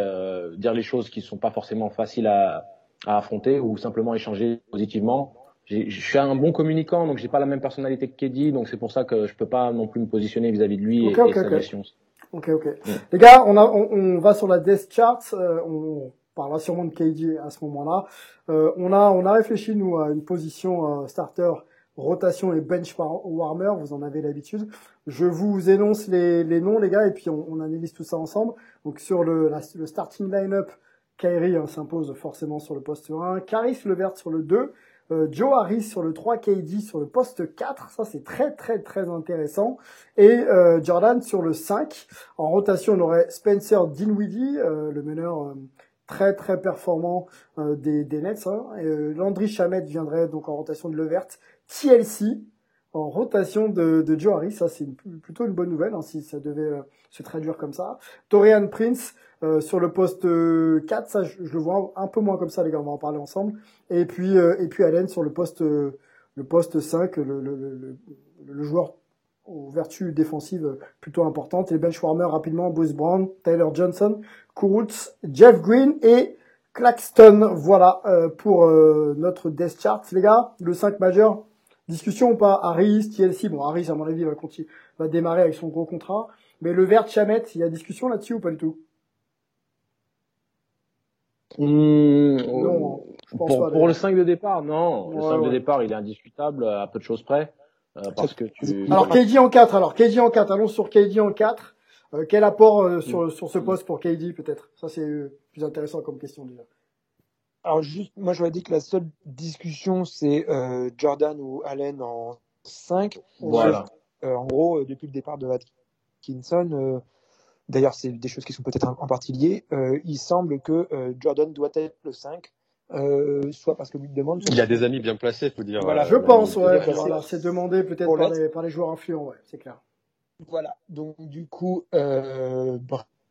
dire 0.57 0.75
les 0.75 0.83
choses 0.83 1.11
qui 1.11 1.21
ne 1.21 1.25
sont 1.25 1.37
pas 1.37 1.51
forcément 1.51 1.91
faciles 1.91 2.27
à, 2.27 2.65
à 3.07 3.19
affronter, 3.19 3.61
ou 3.61 3.77
simplement 3.77 4.15
échanger 4.15 4.61
positivement. 4.73 5.35
Je 5.67 5.89
suis 5.89 6.19
un 6.19 6.35
bon 6.35 6.51
communicant, 6.51 7.07
donc 7.07 7.19
j'ai 7.19 7.29
pas 7.29 7.39
la 7.39 7.47
même 7.47 7.61
personnalité 7.61 8.09
que 8.09 8.17
Keddy, 8.17 8.51
donc 8.51 8.67
c'est 8.67 8.77
pour 8.77 8.91
ça 8.91 9.05
que 9.05 9.27
je 9.29 9.37
peux 9.37 9.47
pas 9.47 9.71
non 9.71 9.87
plus 9.87 10.01
me 10.01 10.07
positionner 10.07 10.51
vis-à-vis 10.51 10.79
de 10.79 10.83
lui 10.83 11.07
et, 11.07 11.15
sa 11.15 11.49
gestion. 11.49 11.83
Ok, 12.33 12.49
ok. 12.49 12.67
Les 13.13 13.19
gars, 13.19 13.45
on, 13.47 13.57
a, 13.57 13.65
on, 13.65 13.89
on, 13.93 14.19
va 14.19 14.35
sur 14.35 14.49
la 14.49 14.59
death 14.59 14.93
chart. 14.93 15.23
on, 15.33 16.11
parlera 16.35 16.59
sûrement 16.59 16.85
de 16.85 16.95
KD 16.95 17.38
à 17.38 17.51
ce 17.51 17.64
moment-là. 17.64 18.07
Euh, 18.49 18.73
on 18.77 18.93
a 18.93 19.11
on 19.11 19.27
a 19.27 19.33
réfléchi 19.33 19.75
nous 19.75 19.99
à 19.99 20.11
une 20.11 20.25
position 20.25 21.03
euh, 21.03 21.07
starter, 21.07 21.53
rotation 21.97 22.53
et 22.55 22.61
bench 22.61 22.97
warmer. 22.99 23.73
Vous 23.79 23.93
en 23.93 24.03
avez 24.03 24.23
l'habitude. 24.23 24.69
Je 25.07 25.27
vous 25.27 25.71
énonce 25.71 26.09
les, 26.09 26.45
les 26.45 26.61
noms 26.61 26.79
les 26.79 26.90
gars 26.90 27.07
et 27.07 27.12
puis 27.12 27.31
on, 27.31 27.47
on 27.49 27.61
analyse 27.61 27.93
tout 27.93 28.05
ça 28.05 28.16
ensemble. 28.16 28.55
Donc 28.85 29.01
sur 29.01 29.25
le, 29.25 29.51
le 29.75 29.87
starting 29.87 30.31
line-up, 30.31 30.71
Kyrie 31.21 31.57
hein, 31.57 31.66
s'impose 31.66 32.14
forcément 32.14 32.59
sur 32.59 32.75
le 32.75 32.81
poste 32.81 33.11
1, 33.11 33.40
Caris 33.40 33.79
Levert 33.85 34.16
sur 34.16 34.31
le 34.31 34.43
2. 34.43 34.73
Euh, 35.12 35.27
Joe 35.31 35.53
Harris 35.55 35.83
sur 35.83 36.03
le 36.03 36.12
3, 36.12 36.38
KD 36.38 36.81
sur 36.81 37.01
le 37.01 37.07
poste 37.07 37.55
4, 37.55 37.90
ça 37.90 38.05
c'est 38.05 38.23
très 38.23 38.53
très 38.53 38.81
très 38.81 39.09
intéressant. 39.09 39.77
Et 40.16 40.31
euh, 40.31 40.83
Jordan 40.83 41.21
sur 41.21 41.43
le 41.43 41.53
5. 41.53 42.07
En 42.38 42.51
rotation, 42.51 42.95
on 42.95 43.01
aurait 43.01 43.29
Spencer 43.29 43.87
Dinwiddie, 43.88 44.59
euh, 44.59 44.90
le 44.93 45.03
meneur 45.03 45.55
très 46.11 46.35
très 46.35 46.61
performant 46.61 47.27
euh, 47.59 47.77
des, 47.77 48.05
Nets. 48.20 48.46
Hein. 48.46 48.66
Euh, 48.79 49.14
Landry 49.14 49.46
Chamet 49.46 49.83
viendrait 49.83 50.27
donc 50.27 50.49
en 50.49 50.57
rotation 50.57 50.88
de 50.88 50.96
Levert. 50.96 51.27
TLC 51.68 52.25
en 52.92 53.09
rotation 53.09 53.68
de, 53.68 54.03
de 54.03 54.18
Joe 54.18 54.35
Harris, 54.35 54.51
ça 54.51 54.68
c'est 54.68 54.88
plutôt 55.23 55.46
une 55.46 55.53
bonne 55.53 55.70
nouvelle 55.70 55.94
hein, 55.94 56.03
si 56.03 56.23
ça 56.23 56.40
devait 56.40 56.62
euh, 56.62 56.83
se 57.11 57.23
traduire 57.23 57.57
comme 57.57 57.73
ça. 57.73 57.99
Torian 58.29 58.66
Prince 58.66 59.14
sur 59.61 59.81
le 59.81 59.90
poste 59.90 60.27
4, 60.87 61.09
ça 61.09 61.23
je, 61.23 61.40
le 61.40 61.59
vois 61.59 61.94
un, 61.96 62.09
peu 62.09 62.20
moins 62.20 62.37
comme 62.37 62.51
ça 62.51 62.62
les 62.62 62.70
gars, 62.70 62.79
on 62.79 62.83
va 62.83 62.90
en 62.90 62.99
parler 62.99 63.16
ensemble. 63.16 63.59
Et 63.88 64.05
puis 64.05 64.37
et 64.37 64.68
puis 64.68 64.85
Allen 64.85 65.09
sur 65.09 65.23
le 65.23 65.33
poste 65.33 65.62
le 65.62 66.44
poste 66.44 66.79
5, 66.79 67.16
le, 67.16 67.96
joueur 68.59 68.96
aux 69.46 69.70
vertus 69.70 70.12
défensives 70.12 70.77
plutôt 71.01 71.25
importantes. 71.25 71.70
Les 71.70 71.79
benchwarmers 71.79 72.31
rapidement, 72.31 72.68
Bruce 72.68 72.92
Brown, 72.92 73.31
Tyler 73.42 73.68
Johnson, 73.73 74.20
Kuruts, 74.61 75.11
Jeff 75.33 75.61
Green 75.62 75.94
et 76.03 76.37
Claxton. 76.75 77.51
Voilà 77.55 78.03
euh, 78.05 78.29
pour 78.29 78.64
euh, 78.66 79.14
notre 79.18 79.49
death 79.51 79.81
chart, 79.81 80.03
les 80.12 80.20
gars. 80.20 80.53
Le 80.61 80.75
5 80.75 81.01
majeur, 81.01 81.44
Discussion 81.88 82.31
ou 82.33 82.37
pas 82.37 82.61
Harris, 82.62 83.11
TLC, 83.16 83.49
bon 83.49 83.62
Harris 83.64 83.88
à 83.90 83.94
mon 83.94 84.05
avis 84.05 84.23
va 84.25 84.35
continuer, 84.37 84.68
va 84.99 85.09
démarrer 85.09 85.42
avec 85.42 85.55
son 85.55 85.68
gros 85.68 85.87
contrat, 85.87 86.29
mais 86.61 86.73
le 86.73 86.85
vert 86.85 87.09
Chamet, 87.09 87.42
il 87.57 87.62
y 87.62 87.64
a 87.64 87.68
discussion 87.68 88.09
là-dessus 88.09 88.35
ou 88.35 88.40
pas 88.40 88.51
du 88.53 88.59
tout? 88.59 88.79
Mmh, 91.59 92.37
Non, 92.62 93.03
je 93.27 93.35
pense 93.37 93.57
pour, 93.57 93.59
pas, 93.59 93.70
pour 93.70 93.87
le 93.88 93.92
d'ailleurs. 93.92 93.94
5 93.94 94.16
de 94.16 94.25
départ, 94.25 94.62
non. 94.62 95.11
le 95.11 95.20
Ouais, 95.20 95.23
5 95.23 95.42
de 95.42 95.49
ouais. 95.49 95.51
départ, 95.51 95.83
il 95.83 95.92
est 95.92 95.94
indiscutable 95.96 96.66
à 96.68 96.87
peu 96.87 96.99
de 96.99 97.05
choses 97.05 97.23
près. 97.23 97.53
euh, 97.96 98.12
parce 98.16 98.35
que 98.35 98.44
tu. 98.44 98.87
Alors 98.90 99.09
KD 99.09 99.38
en 99.38 99.49
4, 99.49 99.75
alors 99.75 99.94
KD 99.94 100.18
en 100.20 100.31
4, 100.31 100.53
allons 100.53 100.68
sur 100.68 100.90
KD 100.90 101.20
en 101.20 101.33
4. 101.33 101.77
Euh, 102.12 102.25
quel 102.29 102.44
apport 102.44 102.83
euh, 102.83 103.01
sur, 103.01 103.31
sur 103.31 103.51
ce 103.51 103.59
poste 103.59 103.85
pour 103.85 104.01
KD 104.01 104.35
peut-être? 104.35 104.70
Ça 104.75 104.88
c'est 104.88 105.01
euh, 105.03 105.38
plus 105.53 105.64
intéressant 105.64 106.03
comme 106.03 106.18
question 106.18 106.44
déjà. 106.44 106.62
Alors 107.62 107.83
juste, 107.83 108.12
moi 108.16 108.33
j'aurais 108.33 108.51
dit 108.51 108.62
que 108.62 108.73
la 108.73 108.81
seule 108.81 109.07
discussion 109.27 110.05
c'est 110.05 110.49
euh, 110.49 110.90
Jordan 110.96 111.38
ou 111.40 111.62
Allen 111.64 112.01
en 112.03 112.38
5. 112.64 113.18
Voilà. 113.40 113.85
Euh, 114.25 114.35
en 114.35 114.46
gros, 114.46 114.79
euh, 114.79 114.85
depuis 114.85 115.07
le 115.07 115.12
départ 115.12 115.38
de 115.38 115.49
Atkinson, 115.49 116.68
euh, 116.73 116.99
d'ailleurs 117.68 117.94
c'est 117.94 118.11
des 118.11 118.29
choses 118.29 118.44
qui 118.44 118.53
sont 118.53 118.62
peut-être 118.62 118.88
en, 118.88 119.07
partie 119.07 119.33
liées, 119.33 119.64
euh, 119.73 119.99
il 120.05 120.18
semble 120.18 120.61
que 120.61 120.88
euh, 120.92 121.14
Jordan 121.20 121.53
doit 121.53 121.70
être 121.75 121.96
le 122.05 122.12
5, 122.12 122.53
euh, 122.92 123.51
soit 123.53 123.77
parce 123.77 123.90
que 123.90 123.99
lui 123.99 124.09
demande. 124.09 124.42
Il 124.51 124.61
a 124.61 124.66
des 124.66 124.83
amis 124.83 125.01
bien 125.01 125.16
placés, 125.16 125.51
faut 125.51 125.62
dire. 125.62 125.81
Voilà, 125.83 126.05
euh, 126.05 126.09
Je 126.09 126.16
pense, 126.16 126.57
ouais, 126.57 126.81
voilà, 126.92 127.23
c'est 127.23 127.42
demandé 127.42 127.83
peut-être 127.85 128.14
par 128.16 128.31
par 128.53 128.62
les 128.62 128.70
joueurs 128.70 128.90
influents, 128.90 129.27
ouais, 129.27 129.37
c'est 129.44 129.59
clair. 129.59 129.81
Voilà, 130.48 130.76
donc 130.88 131.16
du 131.29 131.46
coup, 131.46 131.85
euh, 131.94 132.79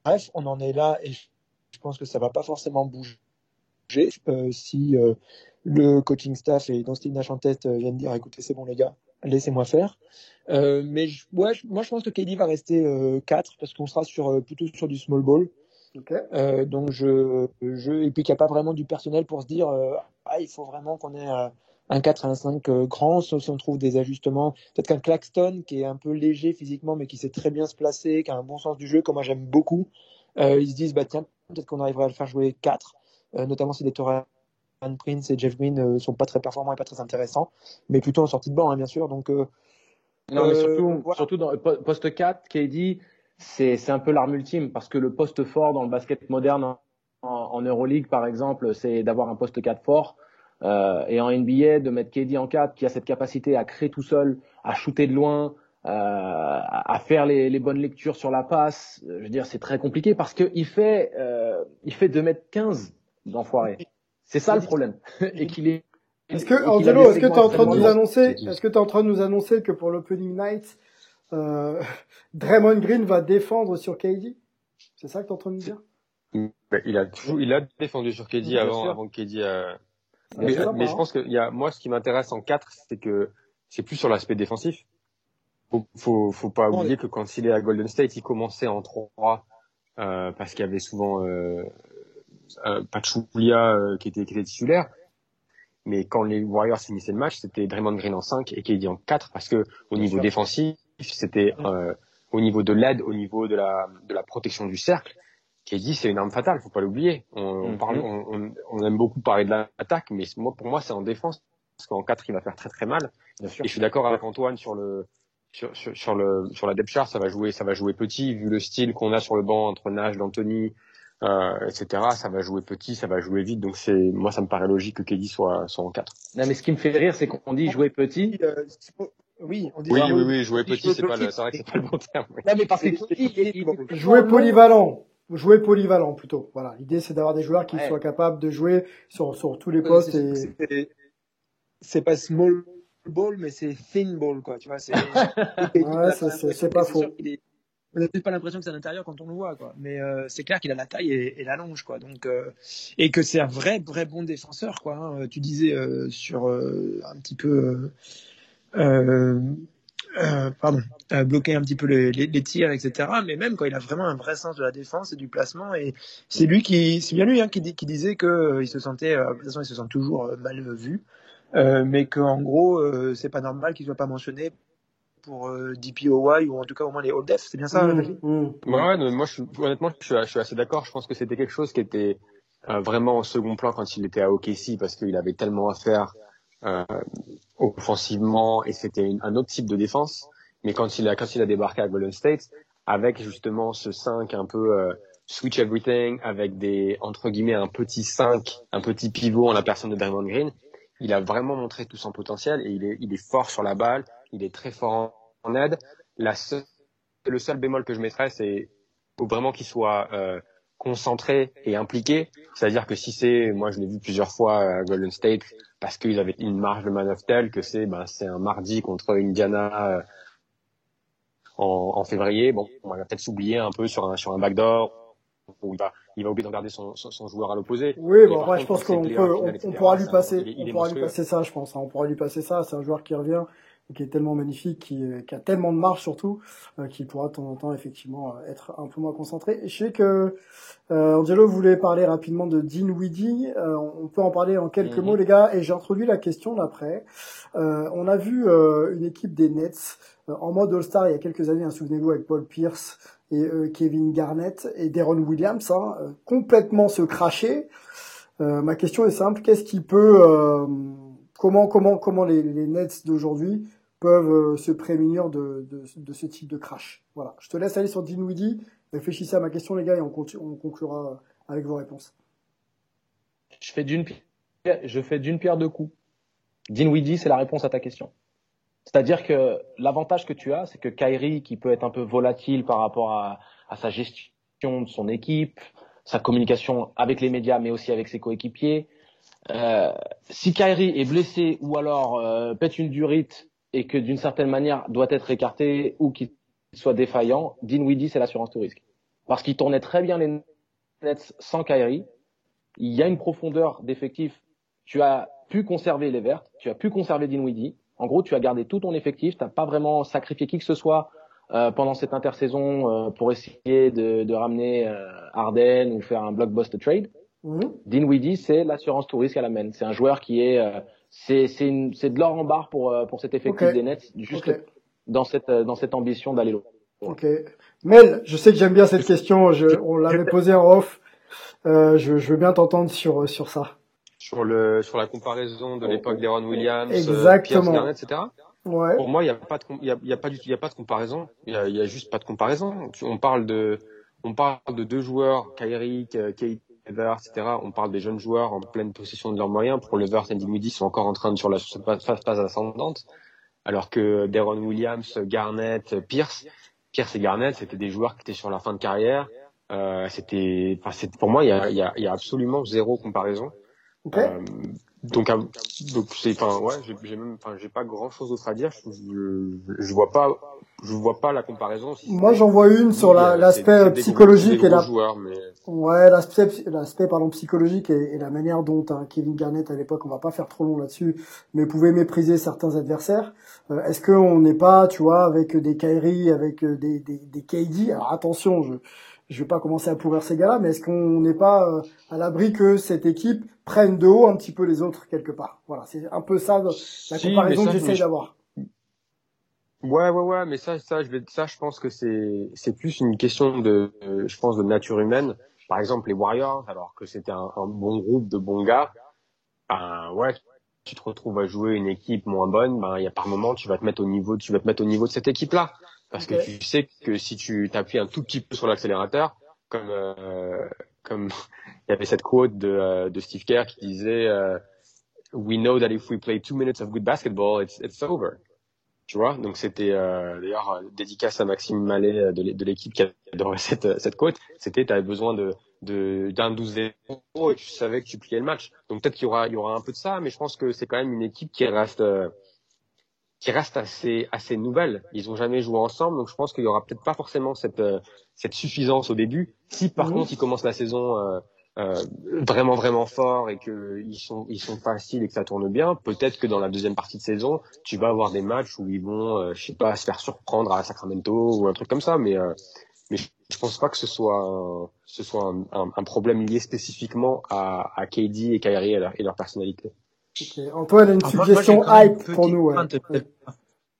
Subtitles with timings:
[0.05, 3.17] bref, on en est là et je pense que ça va pas forcément bouger.
[4.27, 5.15] Euh, si euh,
[5.63, 8.75] le coaching staff et Steve Nash en tête euh, viennent dire écoutez, c'est bon les
[8.75, 9.97] gars, laissez-moi faire.
[10.49, 13.87] Euh, mais je- ouais, moi je pense que KD va rester euh, 4 parce qu'on
[13.87, 15.49] sera sur, euh, plutôt sur du small ball.
[15.97, 16.13] Ok.
[16.33, 19.47] Euh, donc je, je et puis qu'il n'y a pas vraiment du personnel pour se
[19.47, 19.95] dire euh,
[20.25, 21.49] ah il faut vraiment qu'on ait euh,
[21.89, 24.99] un 4 et un 5 euh, grand sauf si on trouve des ajustements peut-être qu'un
[24.99, 28.31] Claxton qui est un peu léger physiquement mais qui sait très bien se placer qui
[28.31, 29.87] a un bon sens du jeu que moi j'aime beaucoup
[30.37, 32.95] euh, ils se disent bah tiens peut-être qu'on arriverait à le faire jouer 4
[33.35, 34.23] euh, notamment si les Torrey
[34.99, 37.51] Prince et Jeff Green euh, sont pas très performants et pas très intéressants
[37.89, 39.29] mais plutôt en sortie de banc hein, bien sûr donc
[40.31, 41.15] Non, mais surtout, voilà.
[41.17, 42.99] surtout dans le po- poste 4, KD,
[43.37, 46.79] c'est un peu l'arme ultime parce que le poste fort dans le basket moderne en,
[47.23, 50.17] en, en Euroleague, par exemple, c'est d'avoir un poste 4 fort.
[50.61, 53.89] Euh, et en NBA, de mettre KD en 4 qui a cette capacité à créer
[53.89, 58.43] tout seul, à shooter de loin, euh, à faire les, les bonnes lectures sur la
[58.43, 59.01] passe.
[59.07, 62.43] Euh, Je veux dire, c'est très compliqué parce qu'il fait, euh, il fait 2 mètres
[62.51, 62.93] 15
[63.25, 63.77] d'enfoiré.
[64.25, 64.95] C'est ça le problème.
[65.21, 65.83] et qu'il est.
[66.27, 68.67] Est-ce que, a Angelo, est-ce que tu es en train de nous annoncer, est-ce que
[68.67, 70.77] tu es en train de nous annoncer que pour l'opening night,
[71.33, 71.81] euh,
[72.35, 74.35] Draymond Green va défendre sur KD?
[74.95, 75.81] C'est ça que tu es en train de nous dire?
[76.33, 79.37] Ben, il a toujours, il a défendu sur KD avant, avant que KD.
[79.37, 79.79] euh, Ouais,
[80.37, 82.97] Mais, sympa, mais je pense que y a, moi, ce qui m'intéresse en 4, c'est
[82.97, 83.31] que
[83.69, 84.85] c'est plus sur l'aspect défensif.
[85.71, 88.67] Faut, faut, faut pas Bon, oublier que quand il est à Golden State, il commençait
[88.67, 89.45] en 3
[89.99, 91.63] euh, parce qu'il y avait souvent euh,
[92.65, 94.89] euh, Pachulia euh, qui était qui était titulaire.
[95.85, 98.95] Mais quand les Warriors finissaient le match, c'était Draymond Green en 5 et KD en
[98.97, 100.21] 4 parce que au niveau sûr.
[100.21, 101.93] défensif, c'était euh,
[102.31, 105.15] au niveau de l'aide, au niveau de la de la protection du cercle.
[105.69, 107.25] KD, c'est une arme fatale, faut pas l'oublier.
[107.33, 107.77] On, on Mhm.
[107.77, 111.01] parle, on, on, on aime beaucoup parler de l'attaque, mais moi, pour moi, c'est en
[111.01, 111.41] défense
[111.77, 113.11] parce qu'en 4, il va faire très très mal.
[113.39, 113.63] Bien sûr.
[113.63, 115.05] Et je suis d'accord avec Antoine sur le
[115.51, 118.35] sur, sur, sur le sur la depth chart, ça va jouer ça va jouer petit
[118.35, 120.73] vu le style qu'on a sur le banc entre Nash, d'Anthony,
[121.23, 122.03] euh, etc.
[122.15, 123.59] Ça va jouer petit, ça va jouer vite.
[123.59, 126.13] Donc c'est moi ça me paraît logique que KD soit soit en 4.
[126.35, 128.37] Non, mais ce qui me fait rire, c'est qu'on dit jouer petit.
[128.43, 128.65] euh,
[129.39, 131.77] oui on dit Oui oui oui, jouer petit, c'est pas le vrai que c'est pas
[131.79, 132.25] le bon terme.
[132.31, 132.41] oui.
[132.45, 135.05] Non, mais parce que KD, il, il- il- Jouer polyvalent.
[135.31, 136.49] Jouer polyvalent plutôt.
[136.53, 136.75] Voilà.
[136.79, 137.87] L'idée c'est d'avoir des joueurs qui Ouais.
[137.87, 140.89] soient capables de jouer sur, sur tous les postes c'est- et c'est-
[141.81, 142.63] c'est pas small
[143.05, 144.93] ball mais c'est thin ball quoi tu vois c'est
[145.75, 147.03] Ouais, c'est- c'est- c'est pas faux.
[147.19, 147.39] est-
[147.95, 149.99] on n'a peut-être pas l'impression que c'est à l'intérieur quand on le voit quoi mais
[149.99, 152.51] euh, c'est clair qu'il a la taille et, et la longe quoi donc euh,
[152.99, 155.27] et que c'est un vrai vrai bon défenseur quoi hein.
[155.27, 157.91] tu disais euh, sur euh, un petit peu
[160.17, 160.81] euh, pardon
[161.11, 163.79] euh, bloquer un petit peu les, les, les tirs etc mais même quand il a
[163.79, 165.93] vraiment un vrai sens de la défense et du placement et
[166.29, 168.79] c'est lui qui c'est bien lui hein, qui, dit- qui disait que euh, il se
[168.79, 171.01] sentait euh, de toute façon il se sent toujours euh, mal vu
[171.55, 174.51] euh, mais qu'en gros euh, c'est pas normal qu'il soit pas mentionné
[175.21, 177.87] pour euh, DPOY ou en tout cas au moins les All Def c'est bien ça
[177.87, 178.51] Mmh, mmh.
[178.65, 180.85] Ouais, ouais, mais moi, je suis, honnêtement, je suis, je suis assez d'accord.
[180.85, 182.17] Je pense que c'était quelque chose qui était
[182.69, 185.75] euh, vraiment au second plan quand il était à OKC parce qu'il avait tellement à
[185.75, 186.19] faire euh,
[187.57, 190.29] offensivement et c'était un autre type de défense.
[190.63, 192.49] Mais quand il a, quand il a débarqué à Golden State,
[192.85, 194.93] avec justement ce 5 un peu euh,
[195.25, 199.91] switch everything, avec des, entre guillemets, un petit 5, un petit pivot en la personne
[199.91, 200.51] de Draymond Green,
[200.99, 203.75] il a vraiment montré tout son potentiel et il est, il est fort sur la
[203.75, 205.77] balle, il est très fort en, aide.
[206.17, 206.63] La seule
[207.25, 208.69] le seul bémol que je mettrais, c'est
[209.19, 210.39] vraiment qu'il soit euh,
[210.77, 212.31] concentré et impliqué.
[212.55, 215.43] C'est-à-dire que si c'est, moi je l'ai vu plusieurs fois à Golden State,
[215.79, 219.13] parce qu'ils avaient une marge de manœuvre telle que c'est, ben c'est un mardi contre
[219.15, 220.01] Indiana euh,
[221.57, 222.51] en, en février.
[222.51, 224.91] Bon, on va peut-être s'oublier un peu sur un sur un backdoor
[225.61, 227.95] où il va il va oublier de regarder son, son, son joueur à l'opposé.
[227.97, 231.23] Oui, bon, après, je pense qu'on peut, on, pourra lui passer, on pourra lui passer
[231.23, 231.75] ça, je pense.
[231.75, 231.79] hein.
[231.81, 232.63] On pourra lui passer ça.
[232.63, 233.43] C'est un joueur qui revient,
[233.95, 236.39] qui est tellement magnifique, qui, qui a tellement de marge surtout,
[236.77, 239.61] euh, qu'il pourra de temps en temps effectivement être un peu moins concentré.
[239.65, 240.35] je sais que
[240.91, 243.47] euh, Angelo voulait parler rapidement de Dean Weedy.
[243.55, 245.05] Euh, on peut en parler en quelques mhm.
[245.05, 245.51] mots, les gars.
[245.53, 247.05] Et j'ai introduit la question d'après.
[247.55, 249.97] Euh, on a vu une équipe des Nets
[250.27, 251.63] en mode All-Star il y a quelques années.
[251.63, 252.97] Hein, Souvenez-vous avec Paul Pierce
[253.31, 257.67] et Kevin Garnett et Deron Williams, hein, complètement se cracher.
[258.39, 259.41] ma question est simple.
[259.41, 260.19] Qu'est-ce qui peut
[261.37, 263.67] comment comment comment les, les Nets d'aujourd'hui
[263.99, 265.67] peuvent se prémunir de,
[266.13, 267.03] ce type de crash.
[267.15, 267.35] Voilà.
[267.39, 270.55] Je te laisse aller sur Dinwiddie Réfléchissez à ma question, les gars, et on, on
[270.55, 272.15] conclura avec vos réponses.
[273.59, 275.93] Je fais d'une pierre, je fais d'une pierre deux coups.
[276.69, 278.11] Dinwiddie, c'est la réponse à ta question.
[278.85, 282.65] C'est-à-dire que l'avantage que tu as, c'est que Kyrie, qui peut être un peu volatile
[282.65, 283.39] par rapport à,
[283.77, 285.59] sa gestion de son équipe,
[286.05, 288.87] sa communication avec les médias, mais aussi avec ses coéquipiers,
[289.51, 289.93] euh,
[290.29, 294.85] si Kyrie est blessé ou alors euh, pète une durite et que d'une certaine manière
[294.89, 296.31] doit être écarté ou qu'il
[296.73, 298.81] soit défaillant, Dinwiddie, c'est l'assurance tout risque.
[299.27, 300.41] Parce qu'il tournait très bien les
[301.01, 302.05] Nets sans Kyrie.
[302.77, 304.41] Il y a une profondeur d'effectif.
[304.85, 307.75] Tu as pu conserver les vertes, tu as pu conserver Dinwiddie.
[307.97, 310.63] En gros, tu as gardé tout ton effectif, tu n'as pas vraiment sacrifié qui que
[310.63, 311.09] ce soit
[311.51, 316.31] euh, pendant cette intersaison euh, pour essayer de, de ramener euh, Arden ou faire un
[316.31, 317.09] blockbuster trade.
[317.43, 317.59] Mmh.
[317.85, 319.71] Dinwiddie, c'est l'assurance tout risque à la main.
[319.71, 321.69] C'est un joueur qui est, euh, c'est, c'est,
[322.09, 324.11] de l'or en barre pour, euh, pour cet effectif des Nets.
[324.15, 324.51] Juste
[325.07, 326.63] dans cette dans cette ambition d'aller loin.
[327.01, 327.25] Ok.
[327.83, 329.51] Mel, je sais que j'aime bien cette question.
[329.51, 331.01] Je, on l'avait posée en off.
[331.65, 333.77] Euh, je, je, veux bien t'entendre sur sur ça.
[334.17, 337.71] Sur le sur la comparaison de l'époque d'Aaron Williams, Exactement.
[337.71, 338.21] Pierre etc.
[338.65, 338.95] Ouais.
[338.97, 340.51] Pour moi, il n'y a pas de il y a, y a, pas du il
[340.51, 341.27] y a pas de comparaison.
[341.47, 342.91] Il y a, y a, juste pas de comparaison.
[343.01, 343.79] On parle de
[344.23, 347.47] on parle de deux joueurs, Kyrie, Kate Evers, etc.
[347.61, 349.79] On parle des jeunes joueurs en pleine possession de leurs moyens.
[349.79, 353.05] Pour Levert et Dinwiddie sont encore en train de sur la phase, ascendante
[353.65, 356.47] alors que Deron Williams, Garnett, Pierce,
[356.91, 359.27] Pierce et Garnett, c'était des joueurs qui étaient sur la fin de carrière.
[359.71, 363.51] Euh, c'était, enfin, pour moi, il y a, y, a, y a, absolument zéro comparaison.
[364.15, 364.39] Euh,
[365.03, 365.31] donc,
[365.93, 368.69] donc c'est, enfin, ouais, j'ai même, enfin, j'ai pas grand chose d'autre à dire.
[368.71, 370.27] Je, je, je, vois pas,
[370.83, 371.95] je vois pas la comparaison.
[372.07, 374.83] Moi, j'en vois une sur l'aspect psychologique et la.
[375.67, 380.09] Ouais, l'aspect, l'aspect pardon psychologique et, la manière dont hein, Kevin Garnett à l'époque, on
[380.09, 381.15] va pas faire trop long là-dessus,
[381.53, 383.33] mais pouvait mépriser certains adversaires.
[383.71, 387.41] Euh, est-ce qu'on n'est pas, tu vois, avec des Kyrie, avec euh, des, des, des
[387.41, 388.73] KD Alors attention, je
[389.29, 392.17] je vais pas commencer à pourrir ces gars-là, mais est-ce qu'on n'est pas euh, à
[392.17, 395.61] l'abri que cette équipe prenne de haut un petit peu les autres quelque part?
[395.67, 396.61] Voilà, c'est un peu ça
[397.11, 398.35] la comparaison que j'essaye d'avoir.
[399.81, 402.99] Ouais, ouais, ouais, mais ça, ça, je vais, ça, je pense que c'est, c'est plus
[402.99, 403.93] une question de,
[404.25, 405.35] je pense, de nature humaine.
[405.69, 408.91] Par exemple, les Warriors, alors que c'était un, un, bon groupe de bons gars,
[409.69, 410.33] ben ouais,
[410.83, 413.53] tu te retrouves à jouer une équipe moins bonne, ben il y a par moment,
[413.53, 415.71] tu vas te mettre au niveau, tu vas te mettre au niveau de cette équipe-là,
[416.09, 419.37] parce que tu sais que si tu t'appuies un tout petit peu sur l'accélérateur,
[419.69, 420.67] comme euh,
[421.03, 421.29] comme
[421.87, 424.57] il y avait cette quote de, euh, de Steve Kerr qui disait euh,
[425.33, 428.37] "We know that if we play two minutes of good basketball, it's it's over."
[429.09, 429.35] tu vois?
[429.37, 433.99] Donc c'était euh, d'ailleurs euh, dédicace à Maxime Mallet euh, de l'équipe qui adorait cette
[433.99, 436.91] cette côte c'était tu avais besoin de de d'un 12-0
[437.51, 438.71] et tu savais que tu pliais le match.
[438.87, 440.55] Donc peut-être qu'il y aura il y aura un peu de ça mais je pense
[440.57, 442.03] que c'est quand même une équipe qui reste
[443.39, 446.67] qui reste assez assez nouvelle ils ont jamais joué ensemble donc je pense qu'il y
[446.67, 447.81] aura peut-être pas forcément cette
[448.35, 450.13] cette suffisance au début si par mmh.
[450.13, 451.15] contre ils commencent la saison
[451.79, 452.03] euh,
[452.45, 455.95] vraiment vraiment fort et que ils sont ils sont faciles et que ça tourne bien,
[455.95, 459.01] peut-être que dans la deuxième partie de saison, tu vas avoir des matchs où ils
[459.01, 462.17] vont, euh, je sais pas, se faire surprendre à Sacramento ou un truc comme ça,
[462.17, 462.53] mais euh,
[463.09, 467.93] mais je pense pas que ce soit ce soit un, un, problème lié spécifiquement à,
[467.95, 469.93] à KD et Kyrie et leur, et leur personnalité.
[470.41, 470.71] Okay.
[470.71, 472.71] Antoine a une suggestion hype pour nous.
[472.71, 472.75] Ouais.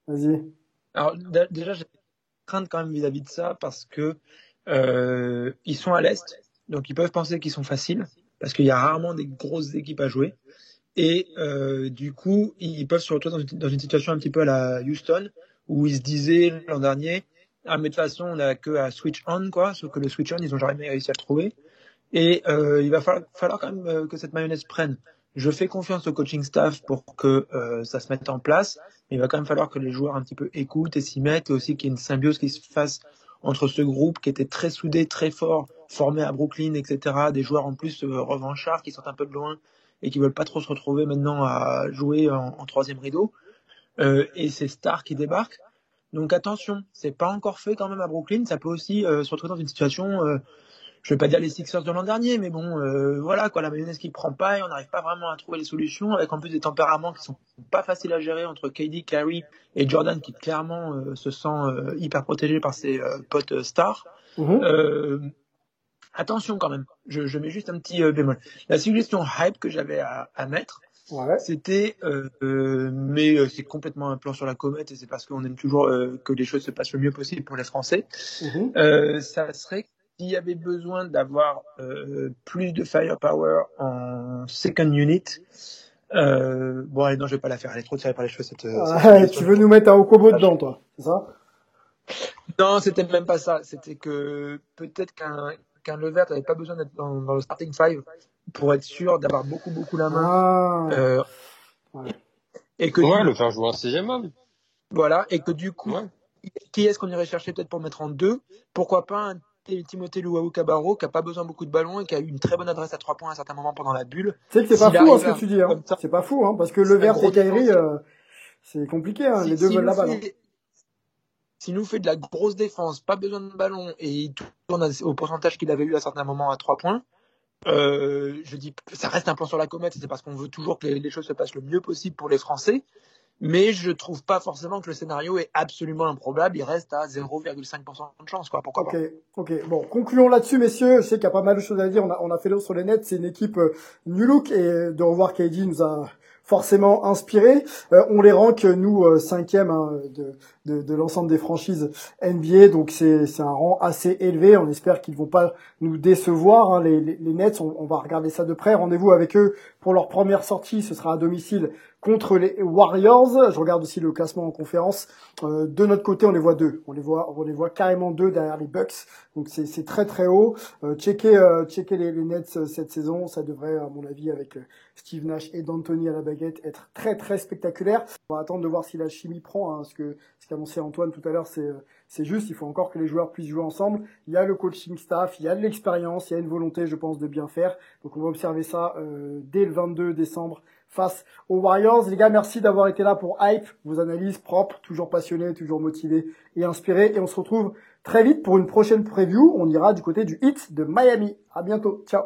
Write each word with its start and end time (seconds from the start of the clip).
Vas-y. 0.07 0.43
Alors 0.93 1.15
déjà, 1.51 1.73
j'ai 1.73 1.85
crainte 2.45 2.67
quand 2.69 2.79
même 2.79 2.91
vis-à-vis 2.91 3.21
de 3.21 3.29
ça 3.29 3.57
parce 3.59 3.85
que 3.85 4.15
euh, 4.67 5.53
ils 5.65 5.75
sont 5.75 5.93
à 5.93 6.01
l'est 6.01 6.41
donc 6.67 6.89
ils 6.89 6.93
peuvent 6.93 7.11
penser 7.11 7.39
qu'ils 7.39 7.51
sont 7.51 7.63
faciles 7.63 8.05
parce 8.39 8.53
qu'il 8.53 8.65
y 8.65 8.71
a 8.71 8.79
rarement 8.79 9.13
des 9.13 9.25
grosses 9.25 9.73
équipes 9.75 9.99
à 9.99 10.07
jouer. 10.07 10.35
Et 10.95 11.27
euh, 11.37 11.89
du 11.89 12.13
coup, 12.13 12.53
ils 12.59 12.87
peuvent 12.87 13.01
se 13.01 13.13
retrouver 13.13 13.43
dans 13.53 13.69
une, 13.69 13.79
situation 13.79 14.11
un 14.11 14.17
petit 14.17 14.29
peu 14.29 14.41
à 14.41 14.45
la 14.45 14.81
Houston 14.81 15.29
où 15.67 15.85
ils 15.87 15.97
se 15.97 16.01
disaient 16.01 16.63
l'an 16.67 16.79
dernier, 16.79 17.23
ah 17.65 17.77
mais 17.77 17.89
de 17.89 17.95
toute 17.95 18.03
façon 18.03 18.25
on 18.25 18.35
n'a 18.37 18.55
que 18.55 18.71
à 18.71 18.91
switch 18.91 19.23
on 19.27 19.49
quoi, 19.51 19.73
sauf 19.73 19.91
que 19.91 19.99
le 19.99 20.09
switch 20.09 20.33
on 20.33 20.37
ils 20.37 20.55
ont 20.55 20.57
jamais 20.57 20.89
réussi 20.89 21.11
à 21.11 21.13
le 21.17 21.23
trouver. 21.23 21.53
Et 22.11 22.41
euh, 22.47 22.81
il 22.81 22.89
va 22.89 23.01
falloir, 23.01 23.25
falloir 23.33 23.59
quand 23.59 23.71
même 23.71 24.07
que 24.07 24.17
cette 24.17 24.33
mayonnaise 24.33 24.63
prenne. 24.63 24.97
Je 25.35 25.51
fais 25.51 25.67
confiance 25.67 26.07
au 26.07 26.13
coaching 26.13 26.43
staff 26.43 26.81
pour 26.83 27.03
que 27.15 27.47
euh, 27.53 27.83
ça 27.83 27.99
se 27.99 28.11
mette 28.11 28.29
en 28.29 28.39
place, 28.39 28.79
mais 29.09 29.17
il 29.17 29.19
va 29.19 29.27
quand 29.27 29.37
même 29.37 29.45
falloir 29.45 29.69
que 29.69 29.79
les 29.79 29.91
joueurs 29.91 30.15
un 30.15 30.23
petit 30.23 30.35
peu 30.35 30.49
écoutent 30.53 30.97
et 30.97 31.01
s'y 31.01 31.21
mettent, 31.21 31.49
et 31.49 31.53
aussi 31.53 31.77
qu'il 31.77 31.87
y 31.87 31.89
ait 31.89 31.93
une 31.93 31.97
symbiose 31.97 32.39
qui 32.39 32.49
se 32.49 32.61
fasse 32.61 32.99
entre 33.41 33.67
ce 33.67 33.81
groupe 33.81 34.19
qui 34.19 34.29
était 34.29 34.45
très 34.45 34.69
soudé, 34.69 35.05
très 35.05 35.31
fort, 35.31 35.67
formé 35.87 36.23
à 36.23 36.31
Brooklyn, 36.31 36.73
etc. 36.73 37.31
Des 37.33 37.43
joueurs 37.43 37.65
en 37.65 37.73
plus 37.73 38.03
euh, 38.03 38.21
revanchards 38.21 38.81
qui 38.81 38.91
sont 38.91 39.07
un 39.07 39.13
peu 39.13 39.25
de 39.25 39.31
loin 39.31 39.57
et 40.01 40.09
qui 40.09 40.19
veulent 40.19 40.33
pas 40.33 40.45
trop 40.45 40.61
se 40.61 40.67
retrouver 40.67 41.05
maintenant 41.05 41.43
à 41.43 41.85
jouer 41.91 42.29
en, 42.29 42.65
troisième 42.65 42.99
rideau. 42.99 43.31
Euh, 43.99 44.25
et 44.35 44.49
c'est 44.49 44.67
stars 44.67 45.03
qui 45.03 45.15
débarquent. 45.15 45.59
Donc 46.13 46.31
attention, 46.33 46.83
c'est 46.93 47.11
pas 47.11 47.29
encore 47.29 47.59
fait 47.59 47.75
quand 47.75 47.89
même 47.89 48.01
à 48.01 48.07
Brooklyn. 48.07 48.45
Ça 48.45 48.57
peut 48.57 48.69
aussi 48.69 49.05
euh, 49.05 49.23
se 49.23 49.31
retrouver 49.31 49.49
dans 49.49 49.59
une 49.59 49.67
situation 49.67 50.39
je 51.01 51.13
vais 51.13 51.17
pas 51.17 51.27
dire 51.27 51.39
les 51.39 51.49
Sixers 51.49 51.83
de 51.83 51.91
l'an 51.91 52.03
dernier, 52.03 52.37
mais 52.37 52.49
bon, 52.49 52.77
euh, 52.79 53.19
voilà 53.21 53.49
quoi, 53.49 53.61
la 53.61 53.69
mayonnaise 53.69 53.97
qui 53.97 54.09
prend 54.09 54.33
pas 54.33 54.59
et 54.59 54.63
on 54.63 54.67
n'arrive 54.67 54.89
pas 54.89 55.01
vraiment 55.01 55.29
à 55.29 55.37
trouver 55.37 55.57
les 55.57 55.63
solutions, 55.63 56.13
avec 56.13 56.31
en 56.33 56.39
plus 56.39 56.49
des 56.49 56.59
tempéraments 56.59 57.13
qui 57.13 57.23
sont 57.23 57.37
pas 57.71 57.83
faciles 57.83 58.13
à 58.13 58.19
gérer 58.19 58.45
entre 58.45 58.69
KD, 58.69 59.03
Kyrie 59.03 59.43
et 59.75 59.87
Jordan 59.87 60.19
qui 60.19 60.33
clairement 60.33 60.93
euh, 60.93 61.15
se 61.15 61.31
sent 61.31 61.47
euh, 61.47 61.95
hyper 61.97 62.23
protégé 62.23 62.59
par 62.59 62.73
ses 62.73 62.99
potes 63.29 63.61
stars. 63.63 64.05
Mhm. 64.37 65.31
attention 66.13 66.57
quand 66.57 66.69
même, 66.69 66.85
je, 67.07 67.25
je, 67.25 67.39
mets 67.39 67.49
juste 67.49 67.69
un 67.69 67.79
petit 67.79 68.01
bémol. 68.11 68.39
La 68.69 68.77
suggestion 68.77 69.23
hype 69.23 69.59
que 69.59 69.69
j'avais 69.69 69.99
à, 69.99 70.29
à, 70.35 70.45
mettre, 70.45 70.81
ouais. 71.11 71.39
c'était, 71.39 71.97
mais 72.41 73.49
c'est 73.49 73.63
complètement 73.63 74.11
un 74.11 74.17
plan 74.17 74.33
sur 74.33 74.45
la 74.45 74.55
comète 74.55 74.91
et 74.91 74.95
c'est 74.95 75.07
parce 75.07 75.25
qu'on 75.25 75.43
aime 75.43 75.55
toujours 75.55 75.89
que 76.23 76.33
les 76.33 76.45
choses 76.45 76.63
se 76.63 76.71
passent 76.71 76.93
le 76.93 76.99
mieux 76.99 77.11
possible 77.11 77.43
pour 77.43 77.57
les 77.57 77.63
Français. 77.63 78.05
Mhm. 78.41 79.19
ça 79.21 79.51
serait 79.51 79.87
s'il 80.19 80.29
y 80.29 80.35
avait 80.35 80.55
besoin 80.55 81.05
d'avoir 81.05 81.61
euh, 81.79 82.33
plus 82.45 82.73
de 82.73 82.83
firepower 82.83 83.63
en 83.77 84.45
second 84.47 84.91
unit, 84.91 85.23
euh, 86.13 86.83
bon 86.87 87.05
allez 87.05 87.17
non 87.17 87.27
je 87.27 87.35
vais 87.35 87.41
pas 87.41 87.49
la 87.49 87.57
faire, 87.57 87.71
elle 87.71 87.79
est 87.79 87.83
trop 87.83 87.97
tirée 87.97 88.13
par 88.13 88.23
les 88.23 88.29
cheveux 88.29 88.43
cette. 88.43 88.65
Ah, 88.65 89.27
tu 89.27 89.43
veux 89.45 89.55
nous 89.55 89.67
mettre 89.67 89.89
un 89.89 89.95
Okobo 89.95 90.31
dedans 90.31 90.57
toi, 90.57 90.81
c'est 90.97 91.05
ça? 91.05 91.27
Non, 92.57 92.79
c'était 92.79 93.03
même 93.03 93.25
pas 93.25 93.37
ça. 93.37 93.59
C'était 93.63 93.95
que 93.95 94.59
peut-être 94.75 95.13
qu'un 95.13 95.53
qu'un 95.83 95.95
Levert 95.95 96.25
n'avait 96.29 96.41
pas 96.41 96.55
besoin 96.55 96.75
d'être 96.75 96.93
dans, 96.95 97.21
dans, 97.21 97.35
le 97.35 97.41
starting 97.41 97.71
five 97.73 98.03
pour 98.53 98.73
être 98.73 98.83
sûr 98.83 99.19
d'avoir 99.19 99.45
beaucoup 99.45 99.71
beaucoup 99.71 99.95
la 99.95 100.09
main. 100.09 100.25
Ah. 100.25 100.89
Euh, 100.91 101.23
ouais. 101.93 102.11
Et 102.79 102.91
que 102.91 103.01
ouais, 103.01 103.23
le 103.23 103.33
faire 103.33 103.51
jouer 103.51 103.67
en 103.67 103.73
sixième 103.73 104.09
homme. 104.09 104.31
Voilà, 104.91 105.25
et 105.29 105.39
que 105.39 105.51
du 105.51 105.71
coup, 105.71 105.91
Ouais. 105.91 106.07
qui 106.71 106.87
est-ce 106.87 106.97
qu'on 106.97 107.09
irait 107.09 107.25
chercher 107.25 107.53
peut-être 107.53 107.69
pour 107.69 107.79
mettre 107.79 108.01
en 108.01 108.09
deux? 108.09 108.41
Pourquoi 108.73 109.05
pas 109.05 109.31
un 109.31 109.39
Timothée 109.87 110.21
Luau 110.21 110.49
Cabarro 110.51 110.95
qui 110.95 111.05
a 111.05 111.09
pas 111.09 111.21
besoin 111.21 111.45
beaucoup 111.45 111.65
de 111.65 111.71
ballons 111.71 111.99
et 112.01 112.05
qui 112.05 112.15
a 112.15 112.19
eu 112.19 112.25
une 112.27 112.39
très 112.39 112.57
bonne 112.57 112.69
adresse 112.69 112.93
à 112.93 112.97
trois 112.97 113.15
points 113.17 113.29
à 113.29 113.31
un 113.33 113.35
certain 113.35 113.53
moment 113.53 113.73
pendant 113.73 113.93
la 113.93 114.03
bulle. 114.03 114.37
Que 114.67 114.75
c'est 114.75 114.79
pas 114.79 114.91
fou 115.05 115.13
hein, 115.13 115.19
ce 115.19 115.23
que 115.33 115.39
tu 115.39 115.47
dis, 115.47 115.61
hein. 115.61 115.67
C'est 116.01 116.09
pas 116.09 116.21
fou, 116.21 116.45
hein, 116.45 116.55
parce 116.57 116.71
que 116.71 116.81
le 116.81 116.95
vert 116.95 117.15
et 117.17 117.31
défenseur. 117.65 117.83
euh, 117.93 117.97
c'est 118.61 118.87
compliqué, 118.87 119.25
hein. 119.27 119.43
Si- 119.43 119.49
les 119.49 119.55
deux 119.57 119.67
s'il 119.67 119.75
veulent 119.77 119.85
la 119.85 119.95
balle. 119.95 120.09
fait- 120.21 120.35
S'il 121.59 121.73
nous 121.75 121.83
fait 121.85 121.99
de 121.99 122.05
la 122.07 122.15
grosse 122.15 122.55
défense, 122.55 123.01
pas 123.01 123.15
besoin 123.17 123.41
de 123.41 123.49
ballon 123.55 123.93
et 123.99 124.09
il 124.09 124.33
tourne 124.33 124.89
au 125.01 125.13
pourcentage 125.13 125.57
qu'il 125.57 125.69
avait 125.71 125.83
eu 125.83 125.95
à 125.95 125.99
certains 125.99 126.23
moments 126.23 126.51
à 126.51 126.57
trois 126.57 126.77
points, 126.77 127.03
euh, 127.67 128.39
je 128.45 128.55
dis 128.55 128.73
ça 128.93 129.09
reste 129.09 129.27
un 129.27 129.35
plan 129.35 129.45
sur 129.45 129.57
la 129.57 129.67
comète, 129.67 129.93
c'est 129.99 130.07
parce 130.07 130.21
qu'on 130.21 130.35
veut 130.35 130.47
toujours 130.47 130.79
que 130.79 130.87
les 130.87 131.09
choses 131.09 131.25
se 131.25 131.33
passent 131.33 131.55
le 131.55 131.61
mieux 131.61 131.81
possible 131.81 132.15
pour 132.15 132.29
les 132.29 132.37
Français. 132.37 132.83
Mais 133.41 133.71
je 133.71 133.91
trouve 133.91 134.23
pas 134.23 134.39
forcément 134.39 134.81
que 134.81 134.87
le 134.87 134.93
scénario 134.93 135.37
est 135.37 135.49
absolument 135.53 136.07
improbable. 136.07 136.57
Il 136.57 136.63
reste 136.63 136.91
à 136.93 137.07
0,5% 137.07 138.07
de 138.23 138.29
chance, 138.29 138.49
quoi. 138.49 138.61
Pourquoi 138.61 138.83
Ok, 138.83 138.91
pas? 138.91 138.97
ok. 139.37 139.53
Bon, 139.67 139.83
concluons 139.89 140.27
là-dessus, 140.27 140.57
messieurs. 140.57 140.97
Je 141.01 141.07
sais 141.07 141.15
qu'il 141.15 141.23
y 141.23 141.27
a 141.27 141.31
pas 141.31 141.41
mal 141.41 141.55
de 141.55 141.61
choses 141.61 141.79
à 141.79 141.87
dire. 141.87 142.03
On 142.03 142.11
a, 142.11 142.19
on 142.21 142.31
a 142.31 142.37
fait 142.37 142.49
l'eau 142.49 142.59
sur 142.59 142.73
les 142.73 142.83
nets. 142.83 143.05
C'est 143.05 143.15
une 143.15 143.25
équipe 143.25 143.57
euh, 143.57 143.73
new 144.05 144.25
look 144.25 144.51
et 144.51 144.91
de 144.91 145.03
revoir 145.03 145.33
KD 145.33 145.65
nous 145.67 145.81
a 145.81 146.09
forcément 146.43 147.05
inspiré. 147.05 147.63
Euh, 147.93 148.03
on 148.09 148.23
les 148.23 148.31
rank 148.31 148.63
nous 148.63 149.05
euh, 149.05 149.19
cinquième 149.19 149.69
hein, 149.69 150.01
de, 150.15 150.33
de, 150.65 150.81
de 150.81 150.95
l'ensemble 150.95 151.29
des 151.29 151.37
franchises 151.37 151.91
NBA, 152.23 152.69
donc 152.69 152.89
c'est 152.89 153.27
c'est 153.27 153.43
un 153.43 153.51
rang 153.51 153.77
assez 153.81 154.17
élevé. 154.19 154.57
On 154.57 154.67
espère 154.67 154.99
qu'ils 155.01 155.15
vont 155.15 155.27
pas 155.27 155.53
nous 155.79 155.97
décevoir. 155.99 156.73
hein, 156.73 156.81
les, 156.83 156.99
les, 157.01 157.17
les 157.17 157.33
Nets, 157.33 157.61
on, 157.61 157.75
on 157.77 157.85
va 157.85 157.97
regarder 157.97 158.31
ça 158.31 158.45
de 158.45 158.53
près. 158.55 158.73
Rendez-vous 158.73 159.11
avec 159.11 159.37
eux 159.37 159.53
pour 159.79 159.93
leur 159.93 160.09
première 160.09 160.43
sortie. 160.43 160.81
Ce 160.81 160.95
sera 160.95 161.13
à 161.13 161.17
domicile 161.17 161.69
contre 162.01 162.37
les 162.37 162.61
Warriors. 162.61 163.51
Je 163.51 163.59
regarde 163.59 163.83
aussi 163.83 163.99
le 163.99 164.11
classement 164.11 164.45
en 164.45 164.51
conférence. 164.51 165.07
Euh, 165.43 165.67
de 165.67 165.85
notre 165.85 166.03
côté, 166.03 166.25
on 166.25 166.31
les 166.31 166.39
voit 166.39 166.55
deux. 166.55 166.83
On 166.87 166.93
les 166.93 167.01
voit, 167.01 167.33
on 167.37 167.43
les 167.43 167.53
voit 167.53 167.69
carrément 167.69 168.11
deux 168.11 168.31
derrière 168.31 168.57
les 168.57 168.67
Bucks. 168.67 169.05
Donc 169.35 169.47
c'est 169.49 169.85
très 169.85 170.05
très 170.05 170.27
haut. 170.27 170.55
Euh, 170.83 170.95
checker 170.95 171.37
euh, 171.37 171.65
checker 171.65 171.97
les, 171.97 172.11
les 172.11 172.23
Nets 172.23 172.57
euh, 172.57 172.65
cette 172.65 172.91
saison, 172.91 173.27
ça 173.27 173.43
devrait, 173.43 173.77
à 173.77 173.87
mon 173.89 174.05
avis, 174.05 174.31
avec 174.31 174.57
euh, 174.57 174.61
Steve 174.95 175.25
Nash 175.25 175.49
et 175.53 175.61
D'Antoni 175.61 176.09
à 176.09 176.11
la 176.11 176.21
baguette, 176.21 176.59
être 176.65 176.89
très 176.93 177.15
très 177.15 177.37
spectaculaire. 177.37 178.05
On 178.29 178.35
va 178.35 178.41
attendre 178.41 178.61
de 178.61 178.67
voir 178.67 178.83
si 178.83 178.97
la 178.97 179.07
chimie 179.07 179.39
prend. 179.39 179.75
Hein, 179.75 179.83
ce 179.83 179.93
que 179.93 180.17
ce 180.39 180.47
qu'annonçait 180.47 180.79
Antoine 180.79 181.11
tout 181.11 181.21
à 181.25 181.31
l'heure, 181.31 181.47
c'est 181.47 181.61
euh, 181.61 181.85
c'est 182.07 182.25
juste. 182.25 182.49
Il 182.49 182.55
faut 182.55 182.65
encore 182.65 182.89
que 182.89 182.99
les 182.99 183.07
joueurs 183.07 183.31
puissent 183.31 183.47
jouer 183.47 183.63
ensemble. 183.63 184.01
Il 184.27 184.33
y 184.33 184.37
a 184.37 184.43
le 184.43 184.55
coaching 184.55 184.97
staff, 184.97 185.39
il 185.39 185.45
y 185.45 185.47
a 185.47 185.55
de 185.55 185.61
l'expérience, 185.61 186.29
il 186.29 186.33
y 186.33 186.37
a 186.37 186.39
une 186.39 186.49
volonté, 186.49 186.87
je 186.87 186.95
pense, 186.95 187.19
de 187.19 187.27
bien 187.27 187.47
faire. 187.47 187.77
Donc 188.03 188.17
on 188.17 188.21
va 188.21 188.29
observer 188.29 188.63
ça 188.63 188.95
dès 189.43 189.65
le 189.65 189.71
22 189.71 190.13
décembre 190.13 190.61
face 190.89 191.23
aux 191.47 191.59
Warriors. 191.59 192.09
Les 192.09 192.17
gars, 192.17 192.29
merci 192.29 192.61
d'avoir 192.61 192.87
été 192.87 193.03
là 193.03 193.15
pour 193.15 193.37
Hype, 193.41 193.67
vos 193.85 193.99
analyses 193.99 194.37
propres, 194.37 194.79
toujours 194.81 195.09
passionnés, 195.09 195.53
toujours 195.53 195.79
motivés 195.79 196.25
et 196.55 196.63
inspirés. 196.65 197.13
Et 197.15 197.19
on 197.19 197.27
se 197.27 197.35
retrouve 197.35 197.73
très 198.03 198.23
vite 198.23 198.43
pour 198.43 198.57
une 198.57 198.65
prochaine 198.65 199.03
preview. 199.03 199.53
On 199.57 199.69
ira 199.69 199.93
du 199.93 200.01
côté 200.01 200.25
du 200.25 200.37
hit 200.41 200.73
de 200.73 200.83
Miami. 200.83 201.37
À 201.53 201.61
bientôt. 201.63 202.03
Ciao. 202.07 202.23